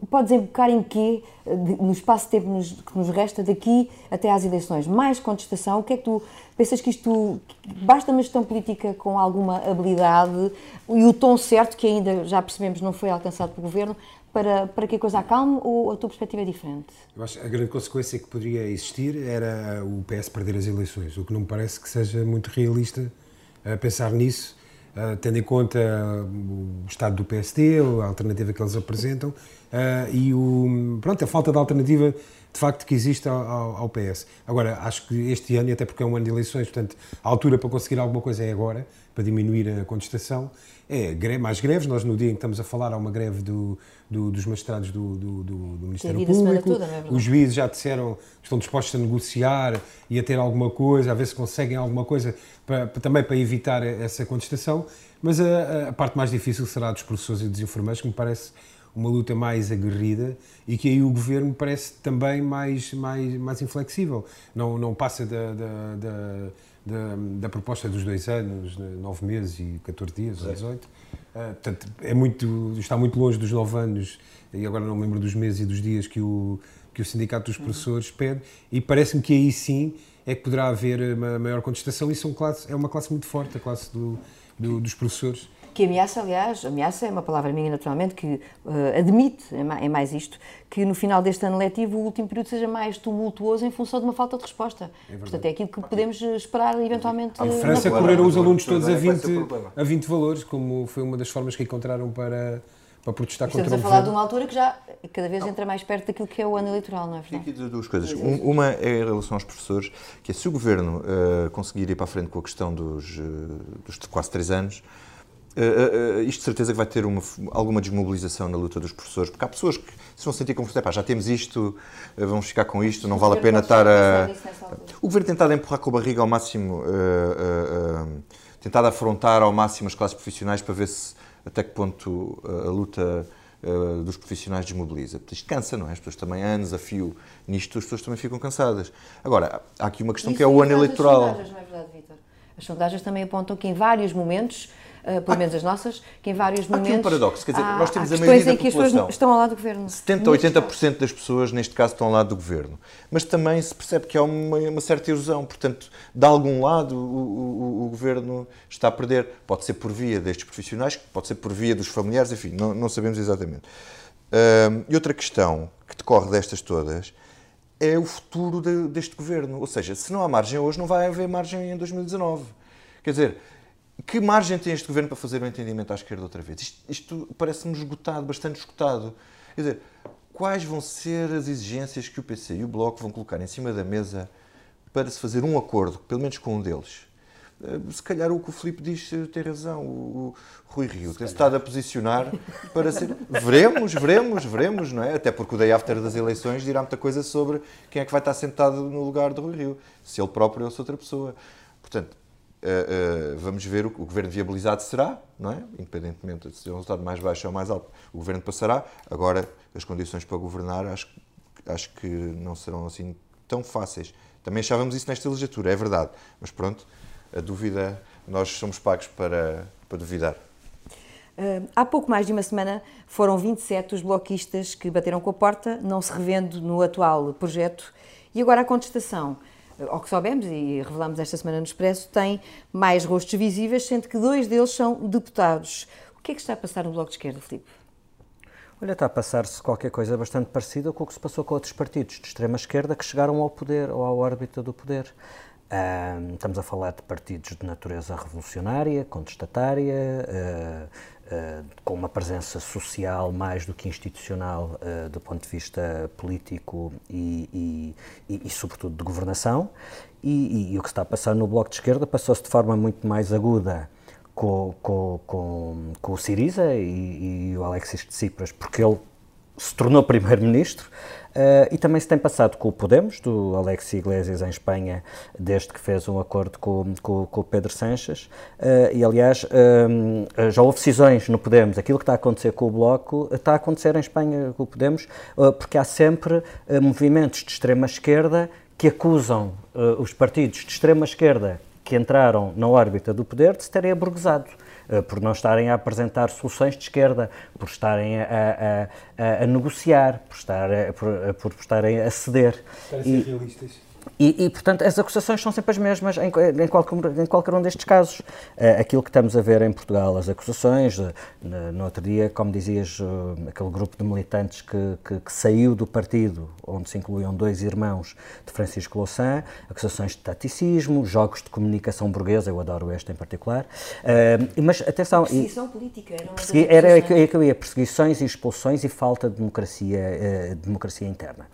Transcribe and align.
pode 0.10 0.30
desembocar 0.30 0.70
em 0.70 0.84
quê, 0.84 1.24
no 1.46 1.92
espaço 1.92 2.26
de 2.26 2.32
tempo 2.32 2.48
que 2.86 2.98
nos 2.98 3.10
resta 3.10 3.44
daqui 3.44 3.90
até 4.10 4.32
às 4.32 4.46
eleições? 4.46 4.88
Mais 4.88 5.20
contestação? 5.20 5.80
O 5.80 5.84
que 5.84 5.94
é 5.94 5.98
que 5.98 6.04
tu 6.04 6.22
pensas 6.56 6.80
que 6.80 6.90
isto 6.90 7.42
basta 7.82 8.12
uma 8.12 8.22
gestão 8.22 8.44
política 8.44 8.94
com 8.94 9.18
alguma 9.18 9.58
habilidade 9.58 10.52
e 10.90 11.04
o 11.06 11.14
tom 11.14 11.38
certo, 11.38 11.76
que 11.76 11.88
ainda 11.88 12.26
já 12.26 12.42
percebemos 12.42 12.82
não 12.82 12.94
foi 12.94 13.10
alcançado 13.10 13.54
pelo 13.54 13.64
governo, 13.64 13.96
para, 14.32 14.66
para 14.68 14.88
que 14.88 14.96
a 14.96 15.00
coisa 15.00 15.20
acalme 15.20 15.60
ou 15.64 15.92
a 15.92 15.98
tua 15.98 16.10
perspectiva 16.10 16.42
é 16.42 16.46
diferente? 16.46 16.88
Eu 17.16 17.24
acho 17.24 17.40
que 17.40 17.46
a 17.46 17.50
grande 17.50 17.70
consequência 17.70 18.18
que 18.18 18.28
poderia 18.28 18.64
existir 18.64 19.16
era 19.16 19.84
o 19.86 20.04
PS 20.04 20.30
perder 20.30 20.56
as 20.58 20.66
eleições, 20.66 21.18
o 21.18 21.24
que 21.24 21.34
não 21.34 21.42
me 21.42 21.46
parece 21.46 21.80
que 21.80 21.88
seja 21.88 22.26
muito 22.26 22.48
realista 22.48 23.12
pensar 23.80 24.12
nisso, 24.12 24.58
tendo 25.22 25.38
em 25.38 25.44
conta 25.44 25.80
o 26.24 26.86
estado 26.88 27.16
do 27.16 27.26
PSD, 27.26 27.80
a 28.02 28.06
alternativa 28.06 28.54
que 28.54 28.62
eles 28.62 28.76
apresentam 28.76 29.34
e 30.12 30.34
o, 30.34 31.00
pronto, 31.02 31.24
a 31.24 31.28
falta 31.28 31.52
de 31.52 31.58
alternativa 31.58 32.14
de 32.54 32.60
facto 32.60 32.86
que 32.86 32.94
existe 32.94 33.28
ao, 33.28 33.76
ao, 33.76 33.90
PS. 33.90 34.28
Agora, 34.46 34.78
acho 34.82 35.08
que 35.08 35.32
este 35.32 35.56
ano, 35.58 35.70
e 35.70 35.72
até 35.72 35.86
porque 35.86 36.04
é 36.04 36.06
um 36.06 36.16
ano 36.16 36.24
de 36.24 36.32
eleições, 36.32 36.68
portanto, 36.68 36.96
a 37.24 37.28
altura 37.28 37.58
para 37.58 37.68
conseguir 37.68 38.00
alguma 38.00 38.22
coisa 38.22 38.44
é 38.44 38.52
agora, 38.52 38.86
para 39.16 39.24
diminuir 39.24 39.68
a 39.82 39.86
contestação, 39.86 40.52
é 40.88 41.38
mais 41.40 41.60
greves. 41.60 41.88
Nós, 41.88 42.04
no 42.04 42.16
dia 42.16 42.28
em 42.28 42.32
que 42.32 42.38
estamos 42.38 42.60
a 42.60 42.64
falar, 42.64 42.94
há 42.94 42.98
uma 42.98 43.10
greve 43.10 43.42
do, 43.42 43.78
do, 44.10 44.30
dos 44.30 44.46
magistrados 44.46 44.92
do, 44.92 45.16
do, 45.16 45.88
Ministério 45.88 46.26
Público. 46.26 46.70
Toda, 46.70 46.86
é 46.86 47.04
Os 47.10 47.24
juízes 47.24 47.56
já 47.56 47.66
disseram 47.66 48.16
que 48.16 48.44
estão 48.44 48.60
dispostos 48.60 49.00
a 49.00 49.04
negociar 49.04 49.82
e 50.08 50.20
a 50.20 50.24
ter 50.24 50.38
alguma 50.38 50.70
coisa, 50.70 51.12
a 51.12 51.16
ver 51.16 51.26
se 51.26 51.34
conseguem 51.34 51.76
alguma 51.76 52.06
coisa 52.06 52.36
para, 52.68 52.88
também 52.88 53.24
para 53.24 53.36
evitar 53.36 53.82
essa 53.82 54.26
contestação. 54.26 54.86
Mas 55.22 55.40
a, 55.40 55.90
a 55.90 55.94
parte 55.94 56.16
mais 56.16 56.30
difícil 56.30 56.68
será 56.68 56.92
dos 56.92 57.02
professores 57.02 57.42
e 57.42 57.48
dos 57.48 57.60
enfermeiros, 57.60 58.02
que 58.02 58.08
me 58.08 58.14
parece 58.14 58.52
uma 58.96 59.10
luta 59.10 59.34
mais 59.34 59.72
aguerrida 59.72 60.38
e 60.68 60.78
que 60.78 60.88
aí 60.88 61.02
o 61.02 61.10
governo 61.10 61.54
parece 61.54 61.94
também 62.02 62.42
mais, 62.42 62.94
mais, 62.94 63.34
mais 63.40 63.62
inflexível. 63.62 64.26
Não, 64.54 64.78
não 64.78 64.94
passa 64.94 65.26
da, 65.26 65.54
da, 65.54 65.96
da 65.96 66.50
da, 66.86 67.16
da, 67.40 67.50
proposta 67.50 67.88
dos 67.88 68.04
dois 68.04 68.28
anos, 68.28 68.78
nove 68.78 69.26
meses 69.26 69.60
e 69.60 69.80
14 69.84 70.14
dias, 70.14 70.44
ou 70.44 70.52
18. 70.52 70.86
Uh, 70.86 70.90
portanto, 71.34 71.88
é 72.02 72.14
muito, 72.14 72.76
está 72.78 72.98
muito 72.98 73.18
longe 73.18 73.38
dos 73.38 73.52
nove 73.52 73.78
anos, 73.78 74.20
e 74.54 74.66
agora 74.66 74.86
não 74.86 74.96
me 74.96 75.04
lembro 75.04 75.20
dos 75.20 75.34
meses 75.34 75.62
e 75.62 75.66
dos 75.66 75.82
dias 75.82 76.08
que 76.08 76.20
o, 76.20 76.60
que 76.94 77.02
o 77.02 77.06
Sindicato 77.06 77.46
dos 77.46 77.58
Professores 77.58 78.12
pede, 78.12 78.42
e 78.72 78.82
parece-me 78.82 79.22
que 79.22 79.34
aí 79.34 79.52
sim 79.52 79.94
é 80.26 80.36
que 80.36 80.44
poderá 80.44 80.68
haver 80.68 81.16
uma 81.16 81.40
maior 81.40 81.62
contestação, 81.62 82.12
e 82.12 82.16
são 82.16 82.34
classe, 82.34 82.70
é 82.72 82.76
uma 82.76 82.90
classe 82.90 83.10
muito 83.10 83.26
forte, 83.26 83.58
a 83.58 83.60
classe 83.60 83.92
do, 83.94 84.20
do, 84.60 84.80
dos 84.80 84.94
professores 84.94 85.50
que 85.74 85.86
ameaça, 85.86 86.22
aliás, 86.22 86.64
ameaça 86.66 87.08
é 87.08 87.10
uma 87.10 87.22
palavra 87.22 87.52
minha 87.52 87.72
naturalmente, 87.72 88.14
que 88.14 88.40
uh, 88.66 88.98
admite, 88.98 89.44
é, 89.52 89.86
é 89.86 89.90
mais 89.90 90.14
isto, 90.14 90.38
que 90.70 90.86
no 90.86 90.94
final 90.94 91.22
deste 91.22 91.46
ano 91.46 91.58
letivo 91.58 91.98
o 91.98 92.02
último 92.02 92.28
período 92.28 92.48
seja 92.50 92.68
mais 92.68 92.98
tumultuoso 92.98 93.66
em 93.66 93.72
função 93.72 94.00
de 94.00 94.06
uma 94.06 94.14
falta 94.14 94.38
de 94.38 94.44
resposta. 94.44 94.92
É 95.10 95.18
Portanto, 95.18 95.46
é 95.46 95.50
aquilo 95.50 95.70
que 95.70 95.82
podemos 95.82 96.22
esperar 96.22 96.80
eventualmente. 96.82 97.42
A 97.42 97.46
França 97.48 97.90
correram 97.90 98.26
os 98.26 98.38
alunos 98.38 98.66
todos 98.66 98.88
a 98.88 98.96
20, 98.96 99.22
a 99.76 99.84
20 99.84 100.06
valores, 100.06 100.44
como 100.44 100.86
foi 100.88 101.04
uma 101.04 101.18
das 101.18 101.30
formas 101.30 101.56
que 101.56 101.64
encontraram 101.64 102.12
para 102.12 102.62
para 103.04 103.12
protestar 103.12 103.50
Estamos 103.50 103.66
contra 103.66 103.76
o 103.76 103.80
Estamos 103.80 103.86
a 103.86 103.90
falar 103.90 104.02
de 104.02 104.10
uma 104.10 104.22
altura 104.22 104.48
que 104.48 104.54
já 104.54 104.78
cada 105.12 105.28
vez 105.28 105.46
entra 105.46 105.66
mais 105.66 105.84
perto 105.84 106.08
daquilo 106.08 106.28
que 106.28 106.42
é 106.42 106.48
o 106.48 106.56
ano 106.56 106.70
eleitoral, 106.70 107.08
não 107.08 107.18
é 107.18 107.22
verdade? 107.22 107.50
Aqui 107.50 107.70
duas 107.70 107.88
coisas. 107.88 108.14
uma 108.14 108.72
é 108.74 109.02
em 109.02 109.06
relação 109.06 109.36
aos 109.36 109.44
professores, 109.44 109.92
que 110.24 110.32
é 110.32 110.34
se 110.34 110.48
o 110.48 110.52
Governo 110.52 111.00
uh, 111.00 111.50
conseguir 111.52 111.90
ir 111.90 111.96
para 111.96 112.06
a 112.06 112.08
frente 112.08 112.30
com 112.30 112.40
a 112.40 112.42
questão 112.42 112.74
dos, 112.74 113.18
uh, 113.18 113.24
dos 113.86 113.98
quase 114.10 114.32
três 114.32 114.50
anos, 114.50 114.82
Uh, 115.56 116.20
uh, 116.20 116.22
isto 116.24 116.40
de 116.40 116.46
certeza 116.46 116.72
que 116.72 116.78
vai 116.78 116.86
ter 116.88 117.06
uma, 117.06 117.22
alguma 117.52 117.80
desmobilização 117.80 118.50
na 118.50 118.58
luta 118.58 118.80
dos 118.80 118.92
professores, 118.92 119.30
porque 119.30 119.46
há 119.46 119.48
pessoas 119.48 119.78
que 119.78 119.92
se 120.16 120.26
vão 120.26 120.34
sentir 120.34 120.56
confortáveis, 120.56 120.96
já 120.96 121.04
temos 121.04 121.28
isto, 121.28 121.78
uh, 122.18 122.28
vamos 122.28 122.48
ficar 122.48 122.66
com 122.66 122.84
isto, 122.84 123.08
não 123.08 123.20
vale 123.20 123.38
a 123.38 123.42
pena 123.42 123.60
estar 123.60 123.86
a... 123.86 124.30
O 125.00 125.08
governo 125.08 125.28
tentado 125.28 125.54
empurrar 125.54 125.80
com 125.80 125.92
a 125.92 125.94
barriga 125.94 126.22
ao 126.22 126.28
máximo, 126.28 126.84
tentado 128.60 128.88
afrontar 128.88 129.44
ao 129.44 129.54
máximo 129.54 129.88
as 129.88 129.94
classes 129.94 130.16
profissionais 130.16 130.60
para 130.60 130.74
ver 130.74 130.88
se 130.88 131.14
até 131.46 131.62
que 131.62 131.70
ponto 131.70 132.42
a 132.44 132.70
luta 132.70 133.28
dos 134.04 134.18
profissionais 134.18 134.66
desmobiliza. 134.66 135.22
Isto 135.32 135.48
cansa, 135.48 135.78
não 135.78 135.88
é? 135.88 135.92
As 135.92 136.00
pessoas 136.00 136.16
também, 136.16 136.44
anos 136.44 136.74
a 136.74 136.80
fio 136.80 137.16
nisto, 137.48 137.78
as 137.78 137.84
pessoas 137.84 138.02
também 138.02 138.18
ficam 138.18 138.40
cansadas. 138.40 138.92
Agora, 139.24 139.62
há 139.78 139.86
aqui 139.86 140.02
uma 140.02 140.14
questão 140.14 140.32
Isso 140.32 140.38
que 140.38 140.44
é 140.44 140.48
o 140.48 140.62
ano 140.64 140.72
eleitoral. 140.72 141.24
As 141.24 141.30
sondagens, 141.30 141.52
não 141.52 141.60
é 141.60 141.64
verdade, 141.64 141.88
Vitor? 141.94 142.16
As 142.58 142.66
sondagens 142.66 143.02
também 143.02 143.24
apontam 143.24 143.56
que 143.56 143.68
em 143.68 143.74
vários 143.74 144.14
momentos 144.14 144.70
uh, 145.04 145.22
pelo 145.22 145.38
menos 145.38 145.54
as 145.56 145.64
nossas, 145.64 146.02
que 146.22 146.30
em 146.30 146.34
vários 146.34 146.68
momentos. 146.68 146.90
Há 146.90 146.94
aqui 146.94 147.00
um 147.00 147.04
paradoxo, 147.04 147.46
quer 147.46 147.52
dizer, 147.52 147.64
nós 147.64 147.90
temos 147.90 148.12
a 148.12 148.18
maioria 148.18 148.46
da 148.46 148.54
em 148.54 148.58
que 148.58 148.68
as 148.68 148.74
pessoas 148.74 149.10
estão 149.10 149.32
ao 149.32 149.38
lado 149.38 149.50
do 149.52 149.56
governo. 149.56 149.90
70 149.90 150.30
ou 150.30 150.36
80% 150.36 150.98
das 150.98 151.12
pessoas, 151.12 151.52
neste 151.52 151.74
caso, 151.74 151.94
estão 151.94 152.08
ao 152.08 152.14
lado 152.14 152.30
do 152.30 152.36
governo. 152.36 152.80
Mas 153.12 153.24
também 153.24 153.62
se 153.62 153.74
percebe 153.74 154.08
que 154.08 154.18
há 154.18 154.24
uma, 154.24 154.58
uma 154.58 154.82
certa 154.82 155.12
erosão, 155.12 155.46
portanto, 155.46 155.90
de 156.14 156.26
algum 156.26 156.62
lado 156.62 156.96
o, 156.96 157.00
o, 157.00 157.86
o, 157.86 157.90
governo 157.90 158.48
está 158.70 158.88
a 158.88 158.92
perder. 158.92 159.28
Pode 159.46 159.66
ser 159.66 159.74
por 159.74 159.92
via 159.92 160.20
destes 160.20 160.46
profissionais, 160.46 160.96
pode 160.96 161.28
ser 161.28 161.36
por 161.36 161.52
via 161.52 161.76
dos 161.76 161.88
familiares, 161.88 162.32
enfim, 162.32 162.50
não, 162.50 162.74
não 162.74 162.90
sabemos 162.90 163.18
exatamente. 163.18 163.64
Uh, 164.32 164.84
e 164.90 164.96
outra 164.96 165.14
questão 165.14 165.70
que 165.88 165.96
decorre 165.96 166.32
destas 166.32 166.60
todas 166.60 167.14
é 167.80 167.98
o 167.98 168.06
futuro 168.06 168.62
de, 168.62 168.88
deste 168.88 169.16
governo. 169.16 169.60
Ou 169.60 169.68
seja, 169.68 169.94
se 169.94 170.12
não 170.12 170.24
há 170.24 170.28
margem 170.28 170.58
hoje, 170.58 170.80
não 170.80 170.88
vai 170.88 171.08
haver 171.08 171.28
margem 171.28 171.72
em 171.72 171.78
2019. 171.78 172.46
Quer 173.04 173.12
dizer, 173.12 173.38
que 174.06 174.20
margem 174.20 174.58
tem 174.58 174.74
este 174.74 174.88
governo 174.88 175.10
para 175.10 175.16
fazer 175.16 175.42
o 175.42 175.46
um 175.46 175.48
entendimento 175.48 175.92
à 175.92 175.96
esquerda 175.96 176.24
outra 176.24 176.42
vez? 176.42 176.62
Isto, 176.62 176.84
isto 176.90 177.36
parece-me 177.38 177.74
esgotado, 177.74 178.26
bastante 178.26 178.60
esgotado. 178.60 179.14
Quer 179.56 179.62
dizer, 179.62 179.82
quais 180.34 180.64
vão 180.64 180.82
ser 180.82 181.32
as 181.32 181.48
exigências 181.48 182.08
que 182.10 182.20
o 182.20 182.24
PC 182.24 182.58
e 182.58 182.64
o 182.64 182.68
Bloco 182.68 183.00
vão 183.00 183.12
colocar 183.12 183.40
em 183.42 183.48
cima 183.48 183.72
da 183.72 183.84
mesa 183.84 184.30
para 184.92 185.10
se 185.10 185.20
fazer 185.20 185.44
um 185.44 185.58
acordo, 185.58 186.00
pelo 186.00 186.22
menos 186.22 186.38
com 186.38 186.56
um 186.56 186.62
deles? 186.62 187.08
Eh, 187.64 187.80
se 187.92 188.04
calhar 188.04 188.32
o 188.32 188.40
que 188.40 188.50
o 188.50 188.52
Filipe 188.52 188.82
diz 188.82 189.10
tem 189.32 189.44
razão, 189.44 189.82
o, 189.86 190.36
Rui 190.66 190.88
Rio 190.88 191.14
tem-se 191.14 191.34
estado 191.34 191.56
a 191.56 191.60
posicionar 191.60 192.32
para 192.74 192.92
ser. 192.92 193.16
Veremos, 193.30 193.94
veremos, 193.94 194.44
veremos, 194.44 194.92
não 194.92 195.04
é? 195.04 195.14
Até 195.14 195.32
porque 195.32 195.54
o 195.54 195.58
day 195.58 195.72
after 195.72 196.02
das 196.02 196.16
eleições 196.16 196.64
dirá 196.64 196.82
muita 196.82 196.98
coisa 196.98 197.22
sobre 197.22 197.62
quem 197.92 198.02
é 198.02 198.06
que 198.06 198.12
vai 198.12 198.20
estar 198.20 198.34
sentado 198.34 198.90
no 198.90 199.04
lugar 199.04 199.34
de 199.34 199.40
Rui 199.40 199.56
Rio, 199.56 199.78
se 200.04 200.20
ele 200.20 200.28
próprio 200.28 200.66
ou 200.66 200.72
se 200.72 200.82
outra 200.82 200.98
pessoa. 200.98 201.36
Portanto, 201.80 202.18
Uh, 202.64 203.38
vamos 203.40 203.66
ver 203.66 203.86
o 203.86 203.90
o 203.90 204.06
governo 204.06 204.30
viabilizado 204.30 204.82
será, 204.82 205.22
não 205.38 205.52
é? 205.52 205.62
Independentemente 205.78 206.48
de 206.48 206.56
ser 206.56 206.70
um 206.70 206.76
resultado 206.76 207.04
mais 207.04 207.20
baixo 207.20 207.46
ou 207.46 207.52
mais 207.52 207.70
alto, 207.70 207.92
o 208.14 208.18
governo 208.18 208.42
passará. 208.42 208.86
Agora, 209.12 209.50
as 209.76 209.84
condições 209.84 210.24
para 210.24 210.38
governar 210.38 210.86
acho, 210.86 211.10
acho 211.66 211.94
que 211.96 212.08
não 212.08 212.56
serão 212.56 212.86
assim 212.86 213.18
tão 213.50 213.64
fáceis. 213.66 214.14
Também 214.44 214.62
achávamos 214.62 214.96
isso 214.96 215.10
nesta 215.10 215.28
legislatura, 215.28 215.74
é 215.74 215.76
verdade. 215.76 216.12
Mas 216.40 216.52
pronto, 216.52 216.88
a 217.36 217.42
dúvida, 217.42 218.02
nós 218.26 218.50
somos 218.50 218.80
pagos 218.80 219.08
para, 219.08 219.68
para 219.90 219.98
duvidar. 219.98 220.36
Uh, 221.38 221.68
há 221.76 221.84
pouco 221.84 222.10
mais 222.10 222.26
de 222.26 222.32
uma 222.32 222.44
semana 222.44 222.82
foram 223.08 223.38
27 223.38 223.96
os 223.96 224.02
bloquistas 224.02 224.74
que 224.74 224.90
bateram 224.90 225.20
com 225.20 225.32
a 225.32 225.34
porta, 225.34 225.80
não 225.82 226.02
se 226.02 226.14
revendo 226.14 226.62
no 226.62 226.82
atual 226.82 227.34
projeto, 227.34 227.94
e 228.34 228.42
agora 228.42 228.62
a 228.62 228.66
contestação 228.66 229.38
ao 229.88 230.00
que 230.00 230.10
soubemos 230.10 230.46
e 230.46 230.82
revelamos 230.82 231.20
esta 231.20 231.38
semana 231.38 231.60
no 231.60 231.66
Expresso, 231.66 232.10
tem 232.10 232.42
mais 232.72 233.06
rostos 233.06 233.34
visíveis, 233.34 233.86
sendo 233.86 234.08
que 234.08 234.18
dois 234.18 234.48
deles 234.48 234.72
são 234.72 234.96
deputados. 234.96 235.88
O 236.18 236.22
que 236.22 236.32
é 236.32 236.36
que 236.36 236.42
está 236.42 236.54
a 236.54 236.58
passar 236.58 236.84
no 236.84 236.92
Bloco 236.92 237.10
de 237.10 237.18
Esquerda, 237.18 237.40
Filipe? 237.42 237.70
Olha, 238.82 238.92
está 238.92 239.06
a 239.06 239.10
passar-se 239.10 239.62
qualquer 239.62 239.92
coisa 239.92 240.18
bastante 240.18 240.50
parecida 240.50 240.92
com 240.92 241.04
o 241.04 241.08
que 241.08 241.14
se 241.14 241.20
passou 241.20 241.44
com 241.44 241.54
outros 241.54 241.72
partidos 241.72 242.20
de 242.20 242.28
extrema-esquerda 242.28 242.96
que 242.96 243.06
chegaram 243.06 243.42
ao 243.42 243.50
poder 243.50 243.90
ou 243.90 244.04
à 244.04 244.12
órbita 244.12 244.62
do 244.62 244.74
poder. 244.74 245.14
Um, 245.74 246.36
estamos 246.36 246.60
a 246.60 246.62
falar 246.62 246.92
de 246.92 247.02
partidos 247.02 247.58
de 247.60 247.66
natureza 247.66 248.16
revolucionária, 248.16 249.04
contestatária, 249.06 249.96
uh, 250.30 250.86
uh, 251.34 251.66
com 251.84 251.96
uma 251.96 252.08
presença 252.08 252.60
social 252.60 253.32
mais 253.32 253.66
do 253.66 253.74
que 253.74 253.90
institucional 253.90 254.80
uh, 254.80 255.10
do 255.10 255.20
ponto 255.20 255.42
de 255.42 255.50
vista 255.50 256.12
político 256.16 256.94
e, 257.10 257.50
e, 257.52 257.96
e, 258.36 258.42
e 258.46 258.50
sobretudo, 258.52 258.96
de 258.96 259.04
governação. 259.04 259.68
E, 260.24 260.78
o 260.78 260.84
que 260.84 260.90
está 260.90 261.02
a 261.02 261.06
passar 261.06 261.34
no 261.34 261.48
Bloco 261.48 261.72
de 261.72 261.78
Esquerda 261.78 262.06
passou-se 262.06 262.44
de 262.44 262.50
forma 262.50 262.78
muito 262.78 263.08
mais 263.08 263.34
aguda 263.34 263.90
com, 264.36 264.76
com, 264.80 265.20
com, 265.26 265.94
com 266.00 266.12
o 266.12 266.18
Siriza 266.20 266.76
e, 266.76 267.58
o 267.58 267.64
Alexis 267.64 268.02
de 268.02 268.08
Tsipras, 268.08 268.52
porque 268.52 268.84
ele 268.84 269.00
se 269.58 269.74
tornou 269.76 270.04
primeiro-ministro. 270.04 270.88
Uh, 271.34 271.66
e 271.72 271.80
também 271.80 272.00
se 272.00 272.08
tem 272.08 272.18
passado 272.18 272.58
com 272.58 272.70
o 272.70 272.72
Podemos, 272.72 273.20
do 273.20 273.56
Alexis 273.56 273.94
Iglesias 273.94 274.44
em 274.44 274.50
Espanha, 274.50 275.04
desde 275.38 275.70
que 275.70 275.80
fez 275.80 276.08
um 276.08 276.20
acordo 276.20 276.60
com, 276.60 276.94
com, 277.02 277.26
com 277.26 277.42
o 277.42 277.44
Pedro 277.44 277.74
Sanches. 277.74 278.30
Uh, 278.60 278.94
e, 278.94 279.04
aliás, 279.04 279.44
uh, 279.46 280.52
já 280.52 280.62
houve 280.62 280.78
decisões 280.78 281.28
no 281.30 281.40
Podemos. 281.40 281.80
Aquilo 281.80 281.98
que 281.98 282.04
está 282.04 282.12
a 282.12 282.16
acontecer 282.16 282.52
com 282.52 282.68
o 282.68 282.72
Bloco 282.72 283.30
está 283.32 283.54
a 283.54 283.56
acontecer 283.56 283.96
em 283.96 284.00
Espanha 284.00 284.54
com 284.56 284.64
o 284.64 284.68
Podemos, 284.68 285.08
porque 285.58 285.78
há 285.78 285.84
sempre 285.84 286.44
movimentos 286.82 287.44
de 287.44 287.52
extrema-esquerda 287.52 288.50
que 288.78 288.88
acusam 288.88 289.54
os 289.98 290.14
partidos 290.14 290.60
de 290.60 290.72
extrema-esquerda 290.72 291.60
que 291.84 291.96
entraram 291.96 292.54
na 292.56 292.68
órbita 292.68 293.14
do 293.14 293.24
poder 293.26 293.58
de 293.58 293.64
se 293.64 293.72
terem 293.72 293.92
aburguesado. 293.92 294.46
Eh, 294.94 295.02
por 295.02 295.20
não 295.20 295.32
estarem 295.32 295.72
a 295.72 295.74
apresentar 295.74 296.30
soluções 296.30 296.78
de 296.78 296.84
esquerda, 296.84 297.32
por 297.58 297.68
estarem 297.68 298.22
a, 298.22 298.28
a, 299.18 299.24
a, 299.24 299.44
a 299.44 299.48
negociar, 299.48 300.22
por, 300.30 300.36
estar, 300.36 300.70
por, 300.94 301.34
por 301.34 301.52
estarem 301.60 302.00
a 302.00 302.12
ceder. 302.12 302.64
Para 302.92 303.02
ser 303.02 303.24
realistas. 303.26 303.93
E, 304.20 304.46
e, 304.46 304.50
portanto, 304.50 304.84
as 304.84 304.98
acusações 304.98 305.42
são 305.42 305.52
sempre 305.52 305.72
as 305.72 305.78
mesmas 305.78 306.18
em, 306.18 306.28
em, 306.28 306.68
qualquer, 306.68 307.20
em 307.20 307.26
qualquer 307.26 307.54
um 307.54 307.62
destes 307.62 307.84
casos. 307.84 308.20
Uh, 308.20 308.80
aquilo 308.80 309.02
que 309.02 309.10
estamos 309.10 309.36
a 309.36 309.42
ver 309.42 309.62
em 309.62 309.72
Portugal, 309.72 310.18
as 310.18 310.30
acusações, 310.30 310.98
uh, 311.00 311.14
no 311.42 311.84
outro 311.86 312.02
dia, 312.02 312.30
como 312.30 312.52
dizias, 312.52 313.00
uh, 313.00 313.36
aquele 313.48 313.70
grupo 313.70 313.98
de 313.98 314.04
militantes 314.04 314.62
que, 314.62 314.98
que, 315.04 315.20
que, 315.20 315.32
saiu 315.32 315.76
do 315.76 315.88
partido, 315.88 316.50
onde 316.66 316.90
se 316.90 316.98
incluíam 316.98 317.34
dois 317.34 317.62
irmãos 317.62 318.16
de 318.46 318.52
Francisco 318.52 318.98
Louçã, 318.98 319.44
acusações 319.70 320.12
de 320.12 320.20
taticismo, 320.20 321.06
jogos 321.06 321.42
de 321.42 321.50
comunicação 321.50 322.10
burguesa, 322.12 322.50
eu 322.50 322.60
adoro 322.60 322.92
este 322.92 323.12
em 323.12 323.16
particular. 323.16 323.66
mas 324.62 324.82
atenção. 324.82 325.24
Perseguição 325.24 325.68
política, 325.68 326.14
era 326.14 326.26
persegui, 326.28 326.68
Era 326.70 326.98
é 326.98 327.28
que 327.28 327.36
eu 327.36 327.44
ia, 327.44 327.56
perseguições 327.56 328.22
e 328.22 328.26
expulsões 328.26 328.84
e 328.84 328.90
falta 328.90 329.30
de 329.30 329.38
democracia, 329.38 330.56
democracia 330.62 331.08
interna. 331.08 331.48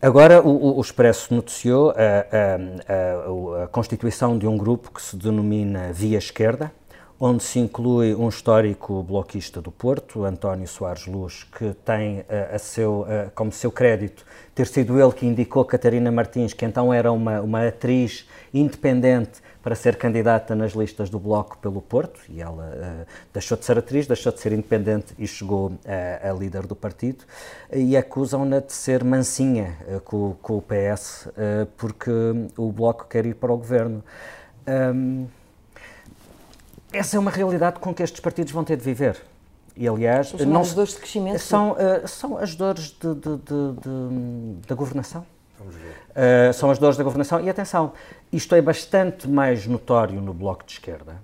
Agora, 0.00 0.42
o, 0.42 0.76
o 0.76 0.80
Expresso 0.80 1.34
noticiou 1.34 1.90
a, 1.90 1.94
a, 1.96 3.64
a, 3.64 3.66
constituição 3.68 4.36
de 4.36 4.46
um 4.46 4.56
grupo 4.56 4.90
que 4.90 5.00
se 5.00 5.16
denomina 5.16 5.92
Via 5.92 6.18
Esquerda, 6.18 6.70
onde 7.18 7.42
se 7.42 7.58
inclui 7.58 8.14
um 8.14 8.28
histórico 8.28 9.02
bloquista 9.02 9.62
do 9.62 9.70
Porto, 9.70 10.24
António 10.24 10.68
Soares 10.68 11.06
Luz, 11.06 11.44
que 11.44 11.72
tem 11.84 12.24
a, 12.52 12.58
seu, 12.58 13.06
como 13.34 13.50
seu 13.50 13.70
crédito 13.70 14.26
ter 14.54 14.66
sido 14.66 15.00
ele 15.00 15.12
que 15.12 15.24
indicou 15.24 15.64
Catarina 15.64 16.10
Martins, 16.12 16.52
que 16.52 16.64
então 16.64 16.92
era 16.92 17.10
uma, 17.10 17.40
uma 17.40 17.66
atriz 17.66 18.28
independente 18.52 19.40
para 19.64 19.74
ser 19.74 19.96
candidata 19.96 20.54
nas 20.54 20.72
listas 20.72 21.08
do 21.08 21.18
Bloco 21.18 21.56
pelo 21.56 21.80
Porto, 21.80 22.20
e 22.28 22.42
ela 22.42 22.64
uh, 22.64 23.06
deixou 23.32 23.56
de 23.56 23.64
ser 23.64 23.78
atriz, 23.78 24.06
deixou 24.06 24.30
de 24.30 24.38
ser 24.38 24.52
independente 24.52 25.14
e 25.18 25.26
chegou 25.26 25.68
uh, 25.68 25.78
a 26.22 26.30
líder 26.34 26.66
do 26.66 26.76
partido, 26.76 27.24
e 27.72 27.96
acusam-na 27.96 28.60
de 28.60 28.74
ser 28.74 29.02
mansinha 29.02 29.74
uh, 29.88 30.00
com, 30.00 30.36
com, 30.42 30.58
o 30.58 30.62
PS, 30.62 31.28
porque 31.78 32.10
o 32.58 32.70
Bloco 32.70 33.06
quer 33.08 33.24
ir 33.24 33.34
para 33.36 33.50
o 33.50 33.56
governo. 33.56 34.04
Um, 34.68 35.26
essa 36.92 37.16
é 37.16 37.18
uma 37.18 37.30
realidade 37.30 37.80
com 37.80 37.94
que 37.94 38.02
estes 38.02 38.20
partidos 38.20 38.52
vão 38.52 38.64
ter 38.64 38.76
de 38.76 38.84
viver. 38.84 39.16
E, 39.74 39.88
aliás, 39.88 40.32
não, 40.34 40.60
as 40.60 40.74
dores 40.74 40.92
de 40.92 40.98
crescimento? 40.98 41.38
São, 41.38 41.74
são 42.06 42.36
as 42.36 42.54
dores 42.54 42.90
de, 43.00 43.14
de, 43.14 43.36
de, 43.38 44.66
da 44.68 44.74
governação. 44.74 45.24
Uh, 45.60 46.52
são 46.52 46.70
as 46.70 46.78
dores 46.78 46.96
da 46.96 47.04
governação. 47.04 47.40
E 47.40 47.48
atenção, 47.48 47.92
isto 48.32 48.54
é 48.54 48.62
bastante 48.62 49.28
mais 49.28 49.66
notório 49.66 50.20
no 50.20 50.34
Bloco 50.34 50.64
de 50.64 50.72
Esquerda. 50.72 51.20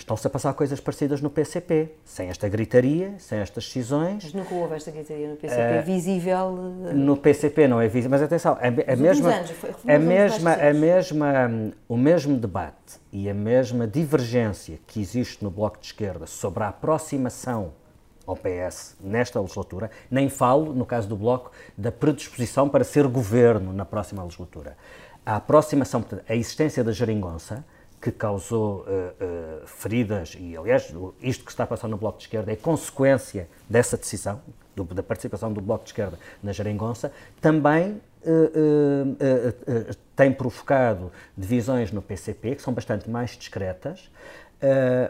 Estão-se 0.00 0.26
a 0.26 0.30
passar 0.30 0.54
coisas 0.54 0.80
parecidas 0.80 1.20
no 1.20 1.28
PCP, 1.28 1.90
sem 2.06 2.30
esta 2.30 2.48
gritaria, 2.48 3.14
sem 3.18 3.38
estas 3.38 3.66
decisões. 3.66 4.24
Mas 4.24 4.32
nunca 4.32 4.54
houve 4.54 4.74
esta 4.74 4.90
gritaria 4.90 5.28
no 5.28 5.36
PCP 5.36 5.78
uh, 5.78 5.82
visível? 5.82 6.46
Uh... 6.46 6.94
No 6.94 7.16
PCP 7.18 7.68
não 7.68 7.82
é 7.82 7.86
visível, 7.86 8.10
mas 8.10 8.22
atenção, 8.22 8.54
a, 8.54 8.92
a 8.92 8.96
mesma, 8.96 9.34
anos, 9.34 9.50
foi, 9.50 9.70
a 9.86 9.98
mesma, 9.98 10.54
a 10.54 10.72
mesma, 10.72 11.50
o 11.86 11.98
mesmo 11.98 12.38
debate 12.38 12.98
e 13.12 13.28
a 13.28 13.34
mesma 13.34 13.86
divergência 13.86 14.78
que 14.86 15.00
existe 15.00 15.44
no 15.44 15.50
Bloco 15.50 15.78
de 15.78 15.88
Esquerda 15.88 16.26
sobre 16.26 16.64
a 16.64 16.68
aproximação 16.68 17.72
ao 18.30 18.36
PS 18.36 18.96
nesta 19.00 19.40
legislatura, 19.40 19.90
nem 20.10 20.28
falo, 20.28 20.72
no 20.72 20.86
caso 20.86 21.08
do 21.08 21.16
Bloco, 21.16 21.50
da 21.76 21.92
predisposição 21.92 22.68
para 22.68 22.84
ser 22.84 23.06
governo 23.06 23.72
na 23.72 23.84
próxima 23.84 24.22
legislatura. 24.22 24.76
A 25.24 25.36
aproximação, 25.36 26.04
a 26.28 26.34
existência 26.34 26.82
da 26.82 26.92
geringonça, 26.92 27.64
que 28.00 28.10
causou 28.10 28.80
uh, 28.80 28.82
uh, 28.82 29.66
feridas, 29.66 30.34
e 30.38 30.56
aliás, 30.56 30.92
isto 31.20 31.44
que 31.44 31.50
está 31.50 31.64
a 31.64 31.66
passar 31.66 31.86
no 31.86 31.98
Bloco 31.98 32.16
de 32.16 32.24
Esquerda 32.24 32.50
é 32.50 32.56
consequência 32.56 33.46
dessa 33.68 33.96
decisão, 33.96 34.40
do, 34.74 34.84
da 34.84 35.02
participação 35.02 35.52
do 35.52 35.60
Bloco 35.60 35.84
de 35.84 35.90
Esquerda 35.90 36.18
na 36.42 36.52
geringonça, 36.52 37.12
também 37.40 38.00
uh, 38.22 39.94
tem 40.16 40.32
provocado 40.32 41.12
divisões 41.36 41.92
no 41.92 42.00
PCP, 42.00 42.56
que 42.56 42.62
são 42.62 42.72
bastante 42.72 43.08
mais 43.10 43.32
discretas, 43.32 44.10